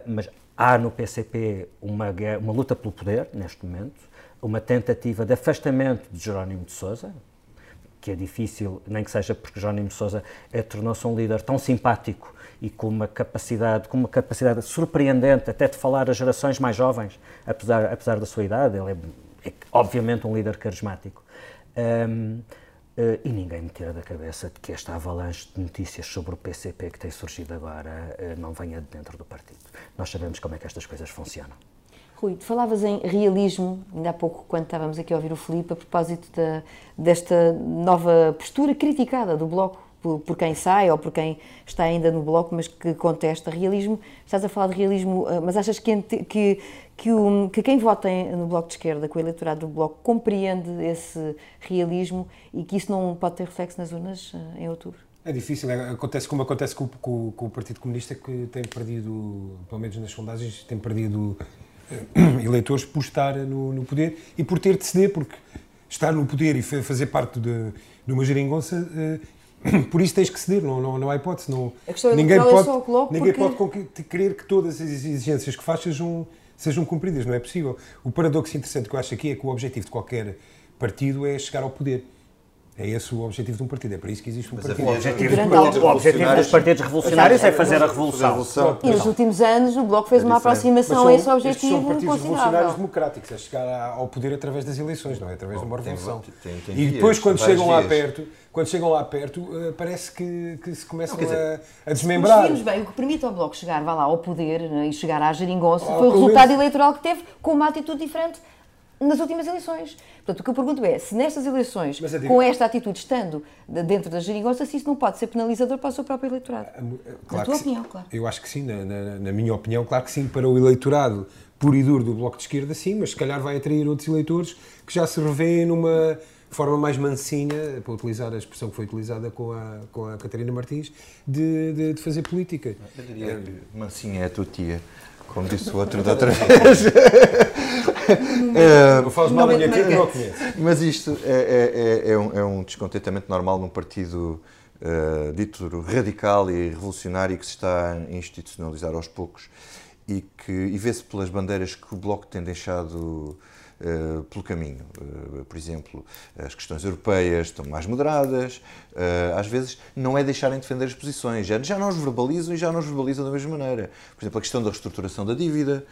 mas 0.07 0.29
Há 0.63 0.77
no 0.77 0.91
PCP 0.91 1.69
uma, 1.81 2.15
uma 2.39 2.53
luta 2.53 2.77
pelo 2.77 2.93
poder, 2.93 3.31
neste 3.33 3.65
momento, 3.65 3.99
uma 4.43 4.61
tentativa 4.61 5.25
de 5.25 5.33
afastamento 5.33 6.07
de 6.13 6.23
Jerónimo 6.23 6.67
de 6.67 6.73
Sousa, 6.73 7.15
que 7.99 8.11
é 8.11 8.15
difícil, 8.15 8.83
nem 8.87 9.03
que 9.03 9.11
seja 9.11 9.35
porque 9.35 9.59
Jerónimo 9.59 9.89
de 9.89 9.95
Sousa 9.95 10.23
é, 10.53 10.61
tornou-se 10.61 11.07
um 11.07 11.17
líder 11.17 11.41
tão 11.41 11.59
simpático 11.59 12.35
e 12.61 12.69
com 12.69 12.89
uma 12.89 13.09
capacidade, 13.09 13.89
com 13.89 13.97
uma 13.97 14.09
capacidade 14.11 14.61
surpreendente 14.61 15.49
até 15.49 15.67
de 15.67 15.79
falar 15.79 16.11
a 16.11 16.13
gerações 16.13 16.59
mais 16.59 16.77
jovens, 16.77 17.19
apesar, 17.47 17.91
apesar 17.91 18.21
da 18.21 18.27
sua 18.27 18.45
idade, 18.45 18.77
ele 18.77 18.91
é, 19.43 19.49
é 19.49 19.53
obviamente 19.73 20.27
um 20.27 20.37
líder 20.37 20.59
carismático. 20.59 21.25
Um, 21.75 22.43
Uh, 22.99 23.21
e 23.25 23.29
ninguém 23.31 23.63
me 23.63 23.69
tira 23.69 23.93
da 23.93 24.03
cabeça 24.03 24.51
de 24.51 24.61
que 24.61 24.73
esta 24.73 24.95
avalanche 24.95 25.49
de 25.55 25.61
notícias 25.63 26.07
sobre 26.07 26.35
o 26.35 26.37
PCP 26.37 26.91
que 26.91 26.99
tem 26.99 27.11
surgido 27.11 27.55
agora 27.55 28.17
uh, 28.19 28.41
não 28.41 28.53
venha 28.53 28.81
de 28.81 28.89
dentro 28.89 29.17
do 29.17 29.25
partido. 29.25 29.61
Nós 29.97 30.11
sabemos 30.11 30.39
como 30.39 30.55
é 30.55 30.59
que 30.59 30.67
estas 30.67 30.87
coisas 30.87 31.09
funcionam. 31.09 31.57
Rui, 32.17 32.35
tu 32.35 32.45
falavas 32.45 32.85
em 32.85 32.99
realismo, 32.99 33.83
ainda 33.95 34.11
há 34.11 34.13
pouco, 34.13 34.45
quando 34.47 34.65
estávamos 34.65 34.99
aqui 34.99 35.15
a 35.15 35.17
ouvir 35.17 35.33
o 35.33 35.37
Filipe, 35.37 35.73
a 35.73 35.77
propósito 35.77 36.29
da, 36.37 36.63
desta 36.99 37.53
nova 37.53 38.35
postura 38.39 38.75
criticada 38.75 39.37
do 39.37 39.47
Bloco 39.47 39.90
por, 40.03 40.21
por, 40.21 40.37
quem 40.37 40.55
sai 40.55 40.91
ou 40.91 40.99
por 40.99 41.13
quem 41.13 41.39
está 41.67 41.85
ainda 41.85 42.11
no 42.11 42.23
Bloco, 42.23 42.55
mas 42.55 42.67
que 42.69 42.95
contesta 42.95 43.51
realismo. 43.51 44.01
Estás 44.25 44.45
a 44.45 44.49
falar 44.49 44.69
de 44.69 44.77
realismo, 44.77 45.27
eh, 45.29 45.41
mas 45.41 45.57
achas 45.57 45.79
que, 45.79 46.03
que, 46.03 46.61
que, 46.97 47.13
o, 47.13 47.51
que 47.53 47.63
quem 47.63 47.79
vota 47.79 48.09
no 48.37 48.47
Bloco 48.47 48.69
de 48.69 48.75
Esquerda, 48.75 49.09
com 49.09 49.19
o 49.19 49.23
eleitorado 49.23 49.61
do 49.61 49.69
Bloco, 49.69 49.99
compreende 50.03 50.71
esse 50.85 51.37
realismo 51.61 52.27
e 52.53 52.65
que 52.65 52.77
isso 52.77 52.91
não 52.91 53.17
pode 53.19 53.37
ter 53.37 53.45
reflexo 53.45 53.81
nas 53.81 53.93
urnas 53.93 54.33
eh, 54.35 54.63
em 54.63 54.69
outubro? 54.69 54.99
É 55.23 55.33
difícil, 55.33 55.71
é, 55.71 55.91
acontece 55.91 56.27
como 56.27 56.43
acontece 56.43 56.75
com, 56.75 56.89
com, 56.89 57.31
com, 57.33 57.47
o 57.47 57.51
Partido 57.51 57.79
Comunista, 57.79 58.15
que 58.15 58.49
tem 58.51 58.63
perdido, 58.63 59.59
pelo 59.69 59.81
menos 59.81 59.97
nas 59.99 60.11
sondagens, 60.11 60.65
tem 60.65 60.79
perdido 60.79 61.37
eh, 61.91 62.01
eleitores 62.43 62.87
por 62.87 63.01
estar 63.01 63.37
no, 63.37 63.73
no 63.73 63.85
poder 63.85 64.17
e 64.39 64.43
por 64.43 64.59
ter 64.59 64.79
de 64.79 64.87
ceder, 64.87 65.13
porque 65.13 65.37
estar 65.91 66.13
no 66.13 66.25
poder 66.25 66.57
e 66.57 66.63
fazer 66.63 67.07
parte 67.07 67.39
de, 67.39 67.73
de 68.07 68.13
uma 68.13 68.25
geringonça 68.25 68.89
por 69.91 70.01
isso 70.01 70.15
tens 70.15 70.31
que 70.31 70.39
ceder, 70.39 70.63
não, 70.63 70.81
não, 70.81 70.99
não 70.99 71.11
há 71.11 71.17
hipótese. 71.17 71.51
Não, 71.51 71.73
ninguém 72.15 72.39
pode, 72.39 73.13
ninguém 73.13 73.33
porque... 73.33 73.81
pode 73.81 74.05
querer 74.05 74.37
que 74.37 74.45
todas 74.45 74.81
as 74.81 74.89
exigências 74.89 75.55
que 75.55 75.63
faz 75.63 75.81
sejam, 75.81 76.27
sejam 76.57 76.85
cumpridas, 76.85 77.27
não 77.27 77.35
é 77.35 77.41
possível. 77.41 77.77
O 78.03 78.11
paradoxo 78.11 78.57
interessante 78.57 78.89
que 78.89 78.95
eu 78.95 79.01
acho 79.01 79.15
aqui 79.15 79.31
é 79.31 79.35
que 79.35 79.47
o 79.47 79.51
objetivo 79.51 79.85
de 79.85 79.91
qualquer 79.91 80.37
partido 80.79 81.27
é 81.27 81.39
chegar 81.39 81.63
ao 81.63 81.71
poder. 81.71 82.05
É 82.81 82.89
esse 82.89 83.15
o 83.15 83.23
objetivo 83.23 83.59
de 83.59 83.63
um 83.63 83.67
partido, 83.67 83.95
é 83.95 83.99
para 83.99 84.11
isso 84.11 84.23
que 84.23 84.31
existe 84.31 84.55
um 84.55 84.57
Mas 84.57 84.67
partido. 84.69 84.89
O 84.89 84.93
objetivo, 84.95 85.85
o 85.85 85.91
objetivo 85.91 86.35
dos 86.35 86.47
partidos 86.47 86.83
revolucionários 86.83 87.45
é 87.45 87.53
fazer 87.53 87.83
a 87.83 87.87
revolução. 87.87 88.79
E 88.83 88.91
nos 88.91 89.05
últimos 89.05 89.43
anos 89.43 89.77
o 89.77 89.85
Bloco 89.85 90.09
fez 90.09 90.25
uma 90.25 90.39
aproximação 90.39 91.07
a 91.07 91.13
esse 91.13 91.29
objetivo 91.29 91.75
são 91.75 91.85
partidos 91.85 92.15
revolucionários 92.23 92.75
democráticos, 92.75 93.33
é 93.33 93.37
chegar 93.37 93.91
ao 93.91 94.09
poder 94.09 94.33
através 94.33 94.65
das 94.65 94.79
eleições, 94.79 95.21
não 95.21 95.29
é? 95.29 95.35
Através 95.35 95.61
de 95.61 95.67
uma 95.67 95.77
revolução. 95.77 96.23
E 96.69 96.87
depois, 96.87 97.19
quando 97.19 97.39
chegam 97.39 97.69
lá 97.69 97.83
perto, 97.83 98.27
quando 98.51 98.67
chegam 98.67 98.89
lá 98.89 99.05
perto, 99.05 99.43
uh, 99.43 99.73
parece 99.75 100.11
que, 100.11 100.59
que, 100.65 100.75
se 100.75 100.85
começam 100.85 101.17
não, 101.17 101.25
dizer, 101.25 101.37
a, 101.87 101.91
a, 101.91 101.93
desmembrar. 101.93 102.51
Mas 102.51 102.63
bem, 102.63 102.83
o 102.83 102.87
que 102.87 102.93
permite 102.95 103.25
ao 103.25 103.33
Bloco 103.33 103.55
chegar 103.55 103.85
vá 103.85 103.95
lá, 103.95 104.03
ao 104.05 104.19
poder 104.19 104.63
né, 104.63 104.89
e 104.89 104.93
chegar 104.93 105.23
à 105.23 105.33
geringonça 105.33 105.85
ah, 105.85 105.99
foi 105.99 106.09
o 106.09 106.11
resultado 106.11 106.53
eleitoral 106.53 106.95
que 106.95 107.01
teve 107.01 107.23
com 107.41 107.53
uma 107.53 107.69
atitude 107.69 108.05
diferente 108.05 108.41
nas 109.01 109.19
últimas 109.19 109.47
eleições. 109.47 109.97
Portanto, 110.17 110.41
o 110.41 110.45
que 110.45 110.51
eu 110.51 110.55
pergunto 110.55 110.85
é, 110.85 110.99
se 110.99 111.15
nestas 111.15 111.47
eleições, 111.47 111.97
digo, 111.97 112.29
com 112.29 112.43
esta 112.43 112.67
atitude, 112.67 112.99
estando 112.99 113.43
dentro 113.67 114.11
da 114.11 114.21
geringonça, 114.21 114.67
se 114.67 114.77
isso 114.77 114.87
não 114.87 114.95
pode 114.95 115.19
ser 115.19 115.29
penalizador 115.29 115.79
para 115.79 115.89
o 115.89 115.93
seu 115.93 116.05
próprio 116.05 116.29
eleitorado? 116.29 116.69
Claro 116.73 116.99
na 117.33 117.45
tua 117.45 117.57
opinião, 117.57 117.85
claro. 117.85 118.07
Eu 118.13 118.27
acho 118.27 118.43
que 118.43 118.49
sim, 118.49 118.63
na, 118.63 118.85
na, 118.85 119.19
na, 119.19 119.33
minha 119.33 119.55
opinião, 119.55 119.85
claro 119.87 120.05
que 120.05 120.11
sim, 120.11 120.29
para 120.29 120.47
o 120.47 120.59
eleitorado 120.59 121.27
puro 121.59 121.77
e 121.77 121.83
duro 121.83 122.05
do 122.05 122.15
Bloco 122.15 122.37
de 122.37 122.43
Esquerda, 122.43 122.75
sim, 122.75 122.95
mas 122.95 123.11
se 123.11 123.17
calhar 123.17 123.41
vai 123.41 123.57
atrair 123.57 123.89
outros 123.89 124.07
eleitores 124.07 124.55
que 124.87 124.93
já 124.93 125.07
se 125.07 125.19
revêem 125.21 125.65
numa 125.65 126.19
forma 126.51 126.77
mais 126.77 126.97
mansinha, 126.97 127.81
para 127.83 127.93
utilizar 127.93 128.33
a 128.33 128.37
expressão 128.37 128.69
que 128.71 128.77
foi 128.77 128.85
utilizada 128.85 129.31
com 129.31 129.53
a, 129.53 129.81
com 129.93 130.07
a 130.07 130.17
Catarina 130.17 130.53
Martins, 130.53 130.93
de, 131.27 131.73
de, 131.73 131.93
de 131.95 132.03
fazer 132.03 132.23
política. 132.23 132.77
Eu 132.99 133.05
diria 133.05 133.37
que 133.37 133.79
mansinha 133.79 134.23
é 134.23 134.25
a 134.27 134.31
tua 134.31 134.45
tia, 134.45 134.81
como 135.29 135.49
disse 135.49 135.71
o 135.71 135.77
outro 135.77 136.03
da 136.03 136.13
outra 136.13 136.31
vez. 136.33 136.87
é, 138.57 138.99
eu 139.05 139.11
falo 139.11 139.31
mal 139.31 139.47
da 139.47 139.57
minha 139.57 139.71
tia, 139.71 139.89
não 139.89 140.07
conheço. 140.07 140.59
Mas 140.59 140.83
isto 140.83 141.17
é, 141.25 142.03
é, 142.05 142.11
é, 142.11 142.19
um, 142.19 142.39
é 142.39 142.45
um 142.45 142.63
descontentamento 142.65 143.27
normal 143.29 143.59
num 143.59 143.69
partido 143.69 144.41
uh, 144.81 145.33
dito 145.33 145.69
radical 145.81 146.51
e 146.51 146.71
revolucionário 146.71 147.39
que 147.39 147.47
se 147.47 147.53
está 147.53 147.93
a 147.93 148.13
institucionalizar 148.13 148.93
aos 148.95 149.07
poucos 149.07 149.49
e, 150.09 150.25
que, 150.45 150.53
e 150.53 150.77
vê-se 150.77 151.05
pelas 151.05 151.31
bandeiras 151.31 151.75
que 151.75 151.95
o 151.95 151.97
Bloco 151.97 152.27
tem 152.27 152.43
deixado 152.43 153.39
uh, 153.81 154.23
pelo 154.25 154.45
caminho. 154.45 154.85
Uh, 155.01 155.45
por 155.45 155.57
exemplo, 155.57 156.05
as 156.39 156.55
questões 156.55 156.85
europeias 156.85 157.49
estão 157.49 157.65
mais 157.65 157.87
moderadas, 157.87 158.61
uh, 158.93 159.39
às 159.39 159.47
vezes 159.47 159.79
não 159.95 160.17
é 160.17 160.25
deixarem 160.25 160.59
de 160.59 160.63
defender 160.63 160.87
as 160.87 160.95
posições, 160.95 161.47
já, 161.47 161.61
já 161.63 161.79
não 161.79 161.89
os 161.89 161.97
verbalizam 161.97 162.55
e 162.55 162.57
já 162.57 162.71
não 162.71 162.81
os 162.81 162.87
verbalizam 162.87 163.25
da 163.25 163.31
mesma 163.31 163.57
maneira. 163.57 163.91
Por 164.17 164.25
exemplo, 164.25 164.39
a 164.39 164.41
questão 164.41 164.63
da 164.63 164.71
reestruturação 164.71 165.25
da 165.25 165.35
dívida. 165.35 165.85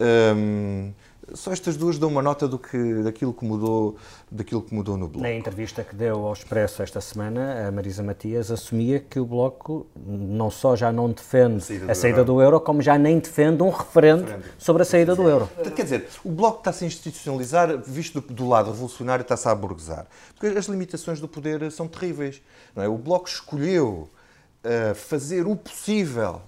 Um, 0.00 0.92
só 1.32 1.52
estas 1.52 1.76
duas 1.76 1.98
dão 1.98 2.08
uma 2.08 2.22
nota 2.22 2.46
do 2.46 2.58
que, 2.58 3.02
daquilo, 3.02 3.32
que 3.32 3.44
mudou, 3.44 3.96
daquilo 4.30 4.60
que 4.60 4.74
mudou 4.74 4.96
no 4.96 5.08
Bloco. 5.08 5.22
Na 5.22 5.32
entrevista 5.32 5.82
que 5.82 5.94
deu 5.94 6.26
ao 6.26 6.32
Expresso 6.32 6.82
esta 6.82 7.00
semana, 7.00 7.66
a 7.66 7.72
Marisa 7.72 8.02
Matias 8.02 8.50
assumia 8.50 9.00
que 9.00 9.18
o 9.18 9.24
Bloco 9.24 9.86
não 9.96 10.50
só 10.50 10.76
já 10.76 10.92
não 10.92 11.10
defende 11.10 11.56
a 11.56 11.60
saída 11.60 11.86
do, 11.86 11.90
a 11.90 11.94
saída 11.94 12.18
euro. 12.18 12.32
do 12.32 12.42
euro, 12.42 12.60
como 12.60 12.82
já 12.82 12.98
nem 12.98 13.18
defende 13.18 13.62
um 13.62 13.70
referendo, 13.70 14.22
referendo. 14.24 14.44
sobre 14.58 14.82
a 14.82 14.84
saída 14.84 15.16
do 15.16 15.22
euro. 15.28 15.48
Quer 15.74 15.82
dizer, 15.82 16.08
o 16.24 16.30
Bloco 16.30 16.58
está-se 16.58 16.84
a 16.84 16.86
institucionalizar, 16.86 17.78
visto 17.78 18.20
do, 18.20 18.34
do 18.34 18.48
lado 18.48 18.70
revolucionário, 18.70 19.22
está-se 19.22 19.48
a 19.48 19.52
aburguesar. 19.52 20.06
Porque 20.38 20.58
as 20.58 20.66
limitações 20.66 21.20
do 21.20 21.28
poder 21.28 21.70
são 21.72 21.88
terríveis. 21.88 22.42
É? 22.76 22.88
O 22.88 22.98
Bloco 22.98 23.28
escolheu 23.28 24.08
uh, 24.64 24.94
fazer 24.94 25.46
o 25.46 25.56
possível 25.56 26.42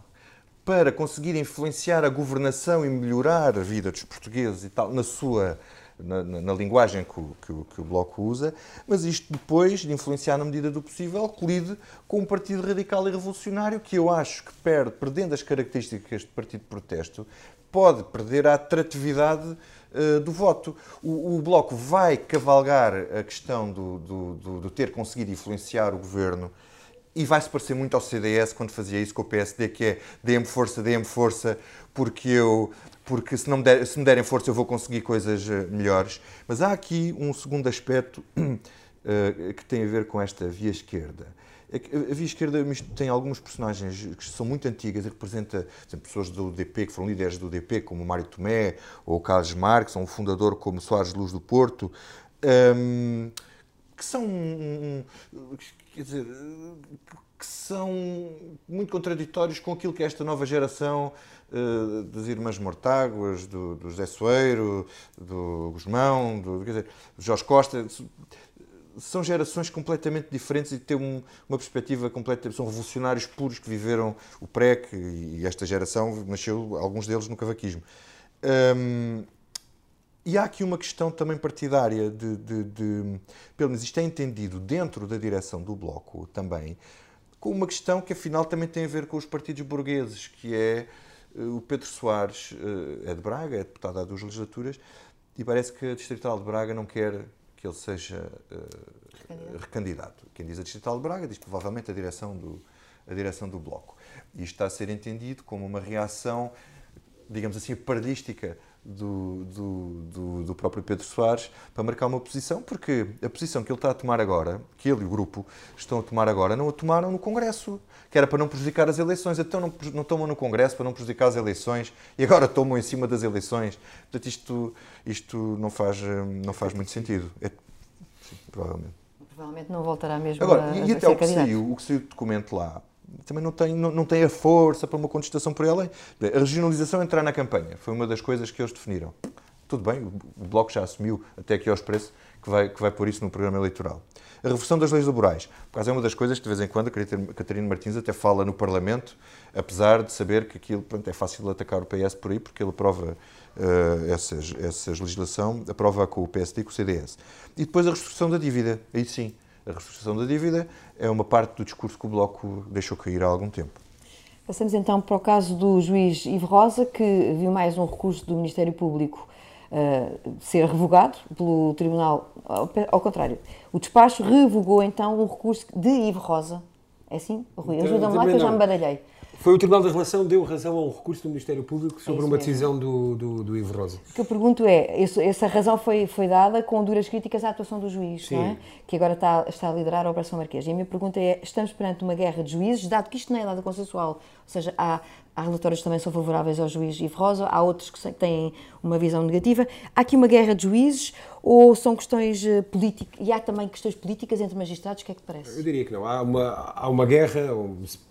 para 0.67 0.91
conseguir 0.91 1.37
influenciar 1.37 2.05
a 2.05 2.09
governação 2.09 2.85
e 2.85 2.91
melhorar 2.91 3.57
a 3.57 3.63
vida 3.63 3.93
dos 3.93 4.03
portugueses 4.03 4.65
e 4.65 4.69
tal, 4.69 4.93
na 4.93 5.05
sua 5.05 5.57
na, 5.97 6.25
na, 6.25 6.41
na 6.41 6.53
linguagem 6.53 7.05
que 7.05 7.21
o, 7.21 7.37
que, 7.41 7.53
o, 7.53 7.65
que 7.65 7.81
o, 7.81 7.85
Bloco 7.85 8.21
usa, 8.21 8.53
mas 8.85 9.05
isto 9.05 9.33
depois 9.33 9.81
de 9.81 9.93
influenciar 9.93 10.37
na 10.37 10.45
medida 10.45 10.69
do 10.69 10.83
possível, 10.83 11.27
colide 11.29 11.79
com 12.09 12.19
um 12.19 12.25
partido 12.25 12.67
radical 12.67 13.07
e 13.07 13.13
revolucionário 13.13 13.79
que 13.79 13.97
eu 13.97 14.11
acho 14.11 14.45
que 14.45 14.53
perde, 14.55 14.91
perdendo 14.91 15.35
as 15.35 15.43
características 15.43 16.23
de 16.23 16.27
partido 16.27 16.63
de 16.63 16.67
protesto, 16.67 17.25
pode 17.71 18.03
perder 18.03 18.47
a 18.49 18.55
atratividade 18.55 19.47
uh, 19.47 20.21
do 20.21 20.33
voto. 20.33 20.77
O, 21.01 21.37
o, 21.37 21.43
Bloco 21.43 21.77
vai 21.77 22.17
cavalgar 22.17 22.93
a 23.17 23.23
questão 23.23 23.71
do, 23.71 23.99
do, 24.01 24.35
do, 24.35 24.61
do 24.63 24.71
ter 24.71 24.91
conseguido 24.91 25.31
influenciar 25.31 25.95
o 25.95 25.99
governo 25.99 26.51
e 27.17 27.25
vai-se 27.25 27.49
parecer 27.49 27.75
muito 27.75 27.95
ao 27.95 28.01
CDS 28.01 28.53
quando 28.53 28.71
fazia 28.71 29.01
isso 29.01 29.15
com 29.15 29.23
o 29.23 29.25
PSD, 29.25 29.69
que 29.69 29.85
é 29.85 29.99
dê-me 30.23 30.45
força, 30.45 30.83
dê-me 30.83 31.05
força, 31.05 31.59
porque 31.95 32.29
eu 32.29 32.71
porque 33.07 33.37
se, 33.37 33.49
não 33.49 33.59
me 33.59 33.63
der, 33.63 33.87
se 33.87 33.99
me 33.99 34.05
derem 34.05 34.23
força 34.23 34.51
eu 34.51 34.55
vou 34.55 34.67
conseguir 34.67 35.01
coisas 35.01 35.49
eh, 35.49 35.65
melhores. 35.71 36.21
Mas 36.47 36.61
há 36.61 36.73
aqui 36.73 37.15
um 37.19 37.33
segundo 37.33 37.69
aspecto 37.69 38.23
uh, 38.37 39.55
que 39.55 39.65
tem 39.65 39.85
a 39.85 39.87
ver 39.87 40.07
com 40.07 40.21
esta 40.21 40.47
via 40.49 40.71
esquerda. 40.71 41.27
É 41.73 41.77
a 41.77 42.15
via 42.15 42.27
esquerda 42.27 42.59
tem 42.95 43.09
alguns 43.09 43.41
personagens 43.41 44.15
que 44.17 44.25
são 44.25 44.45
muito 44.45 44.69
antigas 44.69 45.07
e 45.07 45.09
representa 45.09 45.67
exemplo, 45.89 46.07
pessoas 46.07 46.31
do 46.31 46.49
UDP, 46.49 46.87
que 46.87 46.93
foram 46.93 47.09
líderes 47.09 47.39
do 47.39 47.47
UDP, 47.47 47.81
como 47.81 48.05
Mário 48.05 48.25
Tomé 48.25 48.77
ou 49.07 49.21
Carlos 49.21 49.55
Marques, 49.55 49.97
ou 49.97 50.03
um 50.03 50.07
fundador 50.07 50.57
como 50.57 50.81
Soares 50.81 51.15
Luz 51.15 51.33
do 51.33 51.41
Porto, 51.41 51.91
um, 52.77 53.31
que 53.97 54.05
são 54.05 54.27
quer 55.95 56.03
dizer, 56.03 56.27
que 57.39 57.47
são 57.47 58.35
muito 58.69 58.91
contraditórios 58.91 59.59
com 59.59 59.73
aquilo 59.73 59.93
que 59.93 60.03
é 60.03 60.07
esta 60.07 60.25
nova 60.25 60.47
geração 60.47 61.13
uh, 61.53 62.03
das 62.05 62.27
Irmãs 62.29 62.59
Mortáguas, 62.59 63.47
do, 63.47 63.75
do 63.77 63.91
José 63.91 64.07
Soeiro, 64.07 64.87
do 65.19 65.71
Guzmão, 65.73 66.41
do, 66.41 66.59
quer 66.65 66.71
dizer, 66.71 66.87
Jorge 67.19 67.45
Costa. 67.45 67.87
São 68.99 69.23
gerações 69.23 69.69
completamente 69.69 70.29
diferentes 70.31 70.73
e 70.73 70.79
têm 70.79 70.97
um, 70.97 71.23
uma 71.47 71.59
perspectiva 71.59 72.09
completa. 72.09 72.51
São 72.51 72.65
revolucionários 72.65 73.27
puros 73.27 73.59
que 73.59 73.69
viveram 73.69 74.17
o 74.41 74.47
PREC 74.47 74.89
e 74.95 75.47
esta 75.47 75.67
geração 75.67 76.25
nasceu, 76.27 76.79
alguns 76.79 77.07
deles, 77.07 77.29
no 77.29 77.37
cavaquismo. 77.37 77.83
E 80.27 80.37
há 80.37 80.43
aqui 80.43 80.65
uma 80.65 80.77
questão 80.77 81.09
também 81.09 81.39
partidária 81.39 82.11
de, 82.11 82.37
de, 82.37 82.65
de, 82.65 83.21
pelo 83.57 83.71
menos 83.71 83.85
isto 83.85 84.01
é 84.01 84.03
entendido 84.03 84.59
dentro 84.59 85.07
da 85.07 85.17
direção 85.17 85.63
do 85.63 85.77
Bloco 85.77 86.27
também, 86.27 86.77
com 87.39 87.53
uma 87.53 87.65
questão 87.65 88.01
que 88.01 88.13
afinal 88.13 88.45
também 88.45 88.67
tem 88.67 88.87
a 88.87 88.89
ver 88.89 89.07
com 89.07 89.17
os 89.17 89.25
partidos 89.25 89.63
burgueses, 89.63 90.27
que 90.27 90.53
é 90.53 90.89
eh, 91.39 91.43
o 91.45 91.61
Pedro 91.61 91.87
Soares 91.87 92.53
eh, 92.55 93.13
é 93.13 93.15
de 93.15 93.21
Braga, 93.21 93.55
é 93.55 93.61
deputado 93.61 94.01
há 94.01 94.05
duas 94.05 94.21
legislaturas, 94.21 94.81
e 95.39 95.45
parece 95.45 95.73
que 95.73 95.87
a 95.87 95.95
Distrital 95.95 96.37
de 96.41 96.45
Braga 96.45 96.75
não 96.75 96.85
quer 96.85 97.25
que 97.57 97.65
ele 97.65 97.75
seja 97.75 98.31
uh, 98.51 99.59
recandidato. 99.59 100.27
Quem 100.35 100.45
diz 100.45 100.59
a 100.59 100.63
Distrital 100.63 100.97
de 100.97 101.03
Braga 101.03 101.29
diz 101.29 101.39
provavelmente 101.39 101.91
a 101.91 101.95
direção 101.95 102.37
do, 102.37 102.63
a 103.07 103.15
direção 103.15 103.49
do 103.49 103.59
Bloco. 103.59 103.97
E 104.35 104.43
isto 104.43 104.55
está 104.55 104.67
a 104.67 104.71
ser 104.71 104.89
entendido 104.89 105.45
como 105.45 105.65
uma 105.65 105.81
reação, 105.81 106.53
digamos 107.29 107.57
assim, 107.57 107.77
paradística 107.77 108.59
do, 108.87 109.45
do, 109.45 109.89
do, 110.13 110.45
do, 110.45 110.55
próprio 110.55 110.83
Pedro 110.83 111.05
Soares 111.05 111.51
para 111.75 111.83
marcar 111.83 112.07
uma 112.07 112.21
posição, 112.21 112.63
porque 112.63 113.09
a 113.21 113.29
posição 113.29 113.65
que 113.65 113.73
ele 113.73 113.79
está 113.79 113.91
a 113.91 113.95
tomar 113.95 114.21
agora, 114.21 114.61
que 114.77 114.89
ele 114.89 115.03
e 115.03 115.05
o 115.05 115.09
grupo 115.09 115.45
estão 115.77 115.99
a 115.99 116.03
tomar 116.03 116.29
agora, 116.29 116.55
não 116.55 116.69
a 116.69 116.73
tomaram 116.73 117.11
no 117.11 117.19
Congresso, 117.19 117.81
que 118.11 118.17
era 118.17 118.27
para 118.27 118.39
não 118.39 118.47
prejudicar 118.47 118.89
as 118.89 118.99
eleições. 118.99 119.39
Então 119.41 119.61
não, 119.61 119.73
não 119.93 120.05
tomam 120.05 120.27
no 120.27 120.37
Congresso 120.37 120.77
para 120.77 120.85
não 120.85 120.93
prejudicar 120.93 121.27
as 121.27 121.37
eleições 121.37 121.93
e 122.17 122.23
agora 122.23 122.47
tomam 122.47 122.79
em 122.79 122.83
cima 122.83 123.09
das 123.09 123.25
eleições. 123.25 123.77
Portanto, 124.03 124.27
isto, 124.27 124.75
isto 125.05 125.37
não, 125.59 125.71
faz, 125.71 126.01
não 126.45 126.53
faz 126.53 126.73
muito 126.73 126.91
sentido. 126.93 127.31
É, 127.41 127.49
sim, 128.23 128.37
provavelmente. 128.53 128.95
Provavelmente 129.35 129.71
não 129.71 129.83
voltará 129.83 130.19
mesmo 130.19 130.43
agora, 130.43 130.71
a, 130.71 130.77
e, 130.77 130.89
e 130.89 130.93
até 130.93 131.09
o 131.09 131.17
que, 131.17 131.27
saiu, 131.27 131.73
o 131.73 131.77
que 131.77 131.83
saiu 131.83 131.99
o 131.99 132.03
documento 132.03 132.57
lá 132.57 132.81
também 133.25 133.43
não 133.43 133.53
tem, 133.53 133.75
não, 133.75 133.91
não 133.91 134.05
tem 134.05 134.25
a 134.25 134.29
força 134.29 134.87
para 134.87 134.97
uma 134.97 135.09
contestação 135.09 135.53
por 135.53 135.67
ela. 135.67 135.91
A 136.21 136.39
regionalização 136.39 137.03
entrar 137.03 137.23
na 137.23 137.33
campanha 137.33 137.77
foi 137.79 137.95
uma 137.95 138.07
das 138.07 138.21
coisas 138.21 138.51
que 138.51 138.61
eles 138.61 138.73
definiram. 138.73 139.13
Tudo 139.69 139.91
bem, 139.91 140.05
o 140.05 140.47
Bloco 140.47 140.71
já 140.73 140.85
assumiu, 140.85 141.25
até 141.37 141.55
aqui 141.55 141.69
ao 141.69 141.75
expresso, 141.75 142.13
que 142.41 142.49
vai, 142.49 142.69
que 142.69 142.81
vai 142.81 142.91
pôr 142.91 143.09
isso 143.09 143.25
no 143.25 143.31
programa 143.31 143.59
eleitoral. 143.59 144.01
A 144.45 144.49
reversão 144.49 144.79
das 144.79 144.93
leis 144.93 145.07
laborais. 145.07 145.47
Por 145.47 145.75
causa 145.75 145.91
é 145.91 145.93
uma 145.93 146.03
das 146.03 146.15
coisas 146.15 146.39
que, 146.39 146.45
de 146.45 146.55
vez 146.55 146.61
em 146.61 146.71
quando, 146.71 146.87
a 146.87 147.35
Catarina 147.35 147.67
Martins 147.67 147.97
até 147.97 148.13
fala 148.13 148.45
no 148.45 148.53
Parlamento, 148.53 149.17
apesar 149.53 150.05
de 150.05 150.13
saber 150.13 150.47
que 150.47 150.57
aquilo 150.57 150.83
pronto, 150.83 151.11
é 151.11 151.13
fácil 151.13 151.49
atacar 151.51 151.83
o 151.83 151.87
PS 151.87 152.15
por 152.15 152.31
aí, 152.31 152.39
porque 152.39 152.63
ele 152.63 152.71
aprova 152.71 153.17
uh, 153.57 154.13
essas, 154.13 154.55
essas 154.61 155.01
legislação, 155.01 155.65
aprova 155.69 156.07
com 156.07 156.23
o 156.23 156.29
PSD 156.29 156.61
e 156.61 156.65
com 156.65 156.71
o 156.71 156.73
CDS. 156.73 157.19
E 157.57 157.65
depois 157.65 157.89
a 157.89 157.91
restrição 157.91 158.31
da 158.31 158.39
dívida. 158.39 158.81
Aí 158.95 159.05
sim, 159.05 159.35
a 159.67 159.73
reestruturação 159.73 160.17
da 160.17 160.25
dívida 160.25 160.69
é 160.99 161.11
uma 161.11 161.25
parte 161.25 161.57
do 161.57 161.65
discurso 161.65 161.99
que 161.99 162.07
o 162.07 162.09
Bloco 162.09 162.65
deixou 162.71 162.97
cair 162.97 163.23
há 163.23 163.27
algum 163.27 163.51
tempo. 163.51 163.81
Passamos 164.47 164.73
então 164.75 165.01
para 165.01 165.17
o 165.17 165.21
caso 165.21 165.57
do 165.57 165.81
juiz 165.81 166.25
Ivo 166.25 166.47
Rosa, 166.47 166.87
que 166.87 167.35
viu 167.37 167.51
mais 167.51 167.77
um 167.77 167.85
recurso 167.85 168.25
do 168.25 168.37
Ministério 168.37 168.73
Público 168.73 169.27
uh, 169.73 170.35
ser 170.41 170.67
revogado 170.67 171.19
pelo 171.37 171.75
Tribunal. 171.75 172.31
Ao, 172.45 172.71
ao 172.93 173.01
contrário, 173.01 173.39
o 173.73 173.81
despacho 173.81 174.23
revogou 174.23 174.85
então 174.85 175.19
o 175.19 175.27
recurso 175.27 175.67
de 175.75 175.89
Ivo 175.89 176.21
Rosa. 176.21 176.63
É 177.11 177.17
assim? 177.17 177.45
Rui, 177.57 177.77
então, 177.77 177.87
ajuda-me 177.87 178.17
lá 178.17 178.25
que 178.25 178.33
eu 178.33 178.39
já 178.39 178.51
me 178.53 178.59
baralhei. 178.59 179.03
Foi 179.39 179.55
o 179.55 179.59
Tribunal 179.59 179.83
da 179.83 179.91
Relação 179.91 180.25
deu 180.25 180.43
razão 180.43 180.77
a 180.77 180.81
um 180.81 180.89
recurso 180.89 181.23
do 181.23 181.29
Ministério 181.29 181.63
Público 181.63 182.01
sobre 182.01 182.23
é 182.23 182.25
uma 182.25 182.39
decisão 182.39 182.79
do, 182.79 183.15
do, 183.15 183.45
do, 183.45 183.57
Ivo 183.57 183.77
Rosa. 183.77 183.99
O 184.11 184.15
que 184.15 184.21
eu 184.21 184.25
pergunto 184.25 184.65
é, 184.67 185.03
essa 185.03 185.47
razão 185.47 185.79
foi, 185.79 186.07
foi 186.07 186.27
dada 186.27 186.63
com 186.63 186.83
duras 186.83 187.09
críticas 187.09 187.45
à 187.45 187.51
atuação 187.51 187.79
do 187.79 187.89
juiz, 187.89 188.31
não 188.31 188.43
é? 188.43 188.57
que 188.87 188.97
agora 188.97 189.13
está, 189.13 189.45
está 189.49 189.71
a 189.71 189.73
liderar 189.73 190.07
a 190.07 190.11
Operação 190.11 190.39
Marquês. 190.39 190.67
E 190.67 190.71
a 190.71 190.75
minha 190.75 190.87
pergunta 190.87 191.21
é, 191.21 191.39
estamos 191.43 191.73
perante 191.73 192.03
uma 192.03 192.15
guerra 192.15 192.43
de 192.43 192.53
juízes, 192.53 192.87
dado 192.89 193.09
que 193.09 193.17
isto 193.17 193.33
não 193.33 193.41
é 193.41 193.45
nada 193.45 193.63
consensual, 193.63 194.09
ou 194.09 194.21
seja, 194.47 194.75
há, 194.77 195.01
há 195.37 195.43
relatórios 195.43 195.81
que 195.81 195.85
também 195.85 195.99
são 195.99 196.11
favoráveis 196.11 196.59
ao 196.59 196.69
juiz 196.69 196.99
Ivo 196.99 197.17
Rosa, 197.19 197.45
há 197.45 197.63
outros 197.63 197.91
que 197.91 198.13
têm 198.13 198.55
uma 198.83 198.99
visão 198.99 199.23
negativa. 199.23 199.69
Há 199.95 200.01
aqui 200.01 200.17
uma 200.17 200.27
guerra 200.27 200.55
de 200.55 200.63
juízes 200.63 201.13
ou 201.43 201.77
são 201.77 201.95
questões 201.95 202.45
eh, 202.45 202.63
políticas, 202.63 203.15
e 203.21 203.31
há 203.31 203.39
também 203.39 203.69
questões 203.69 203.95
políticas 203.95 204.41
entre 204.41 204.57
magistrados, 204.57 205.03
o 205.03 205.07
que 205.07 205.13
é 205.13 205.15
que 205.15 205.23
parece? 205.23 205.59
Eu 205.59 205.63
diria 205.63 205.85
que 205.85 205.93
não. 205.93 206.07
Há 206.07 206.23
uma, 206.23 206.73
há 206.75 206.89
uma 206.89 207.05
guerra, 207.05 207.51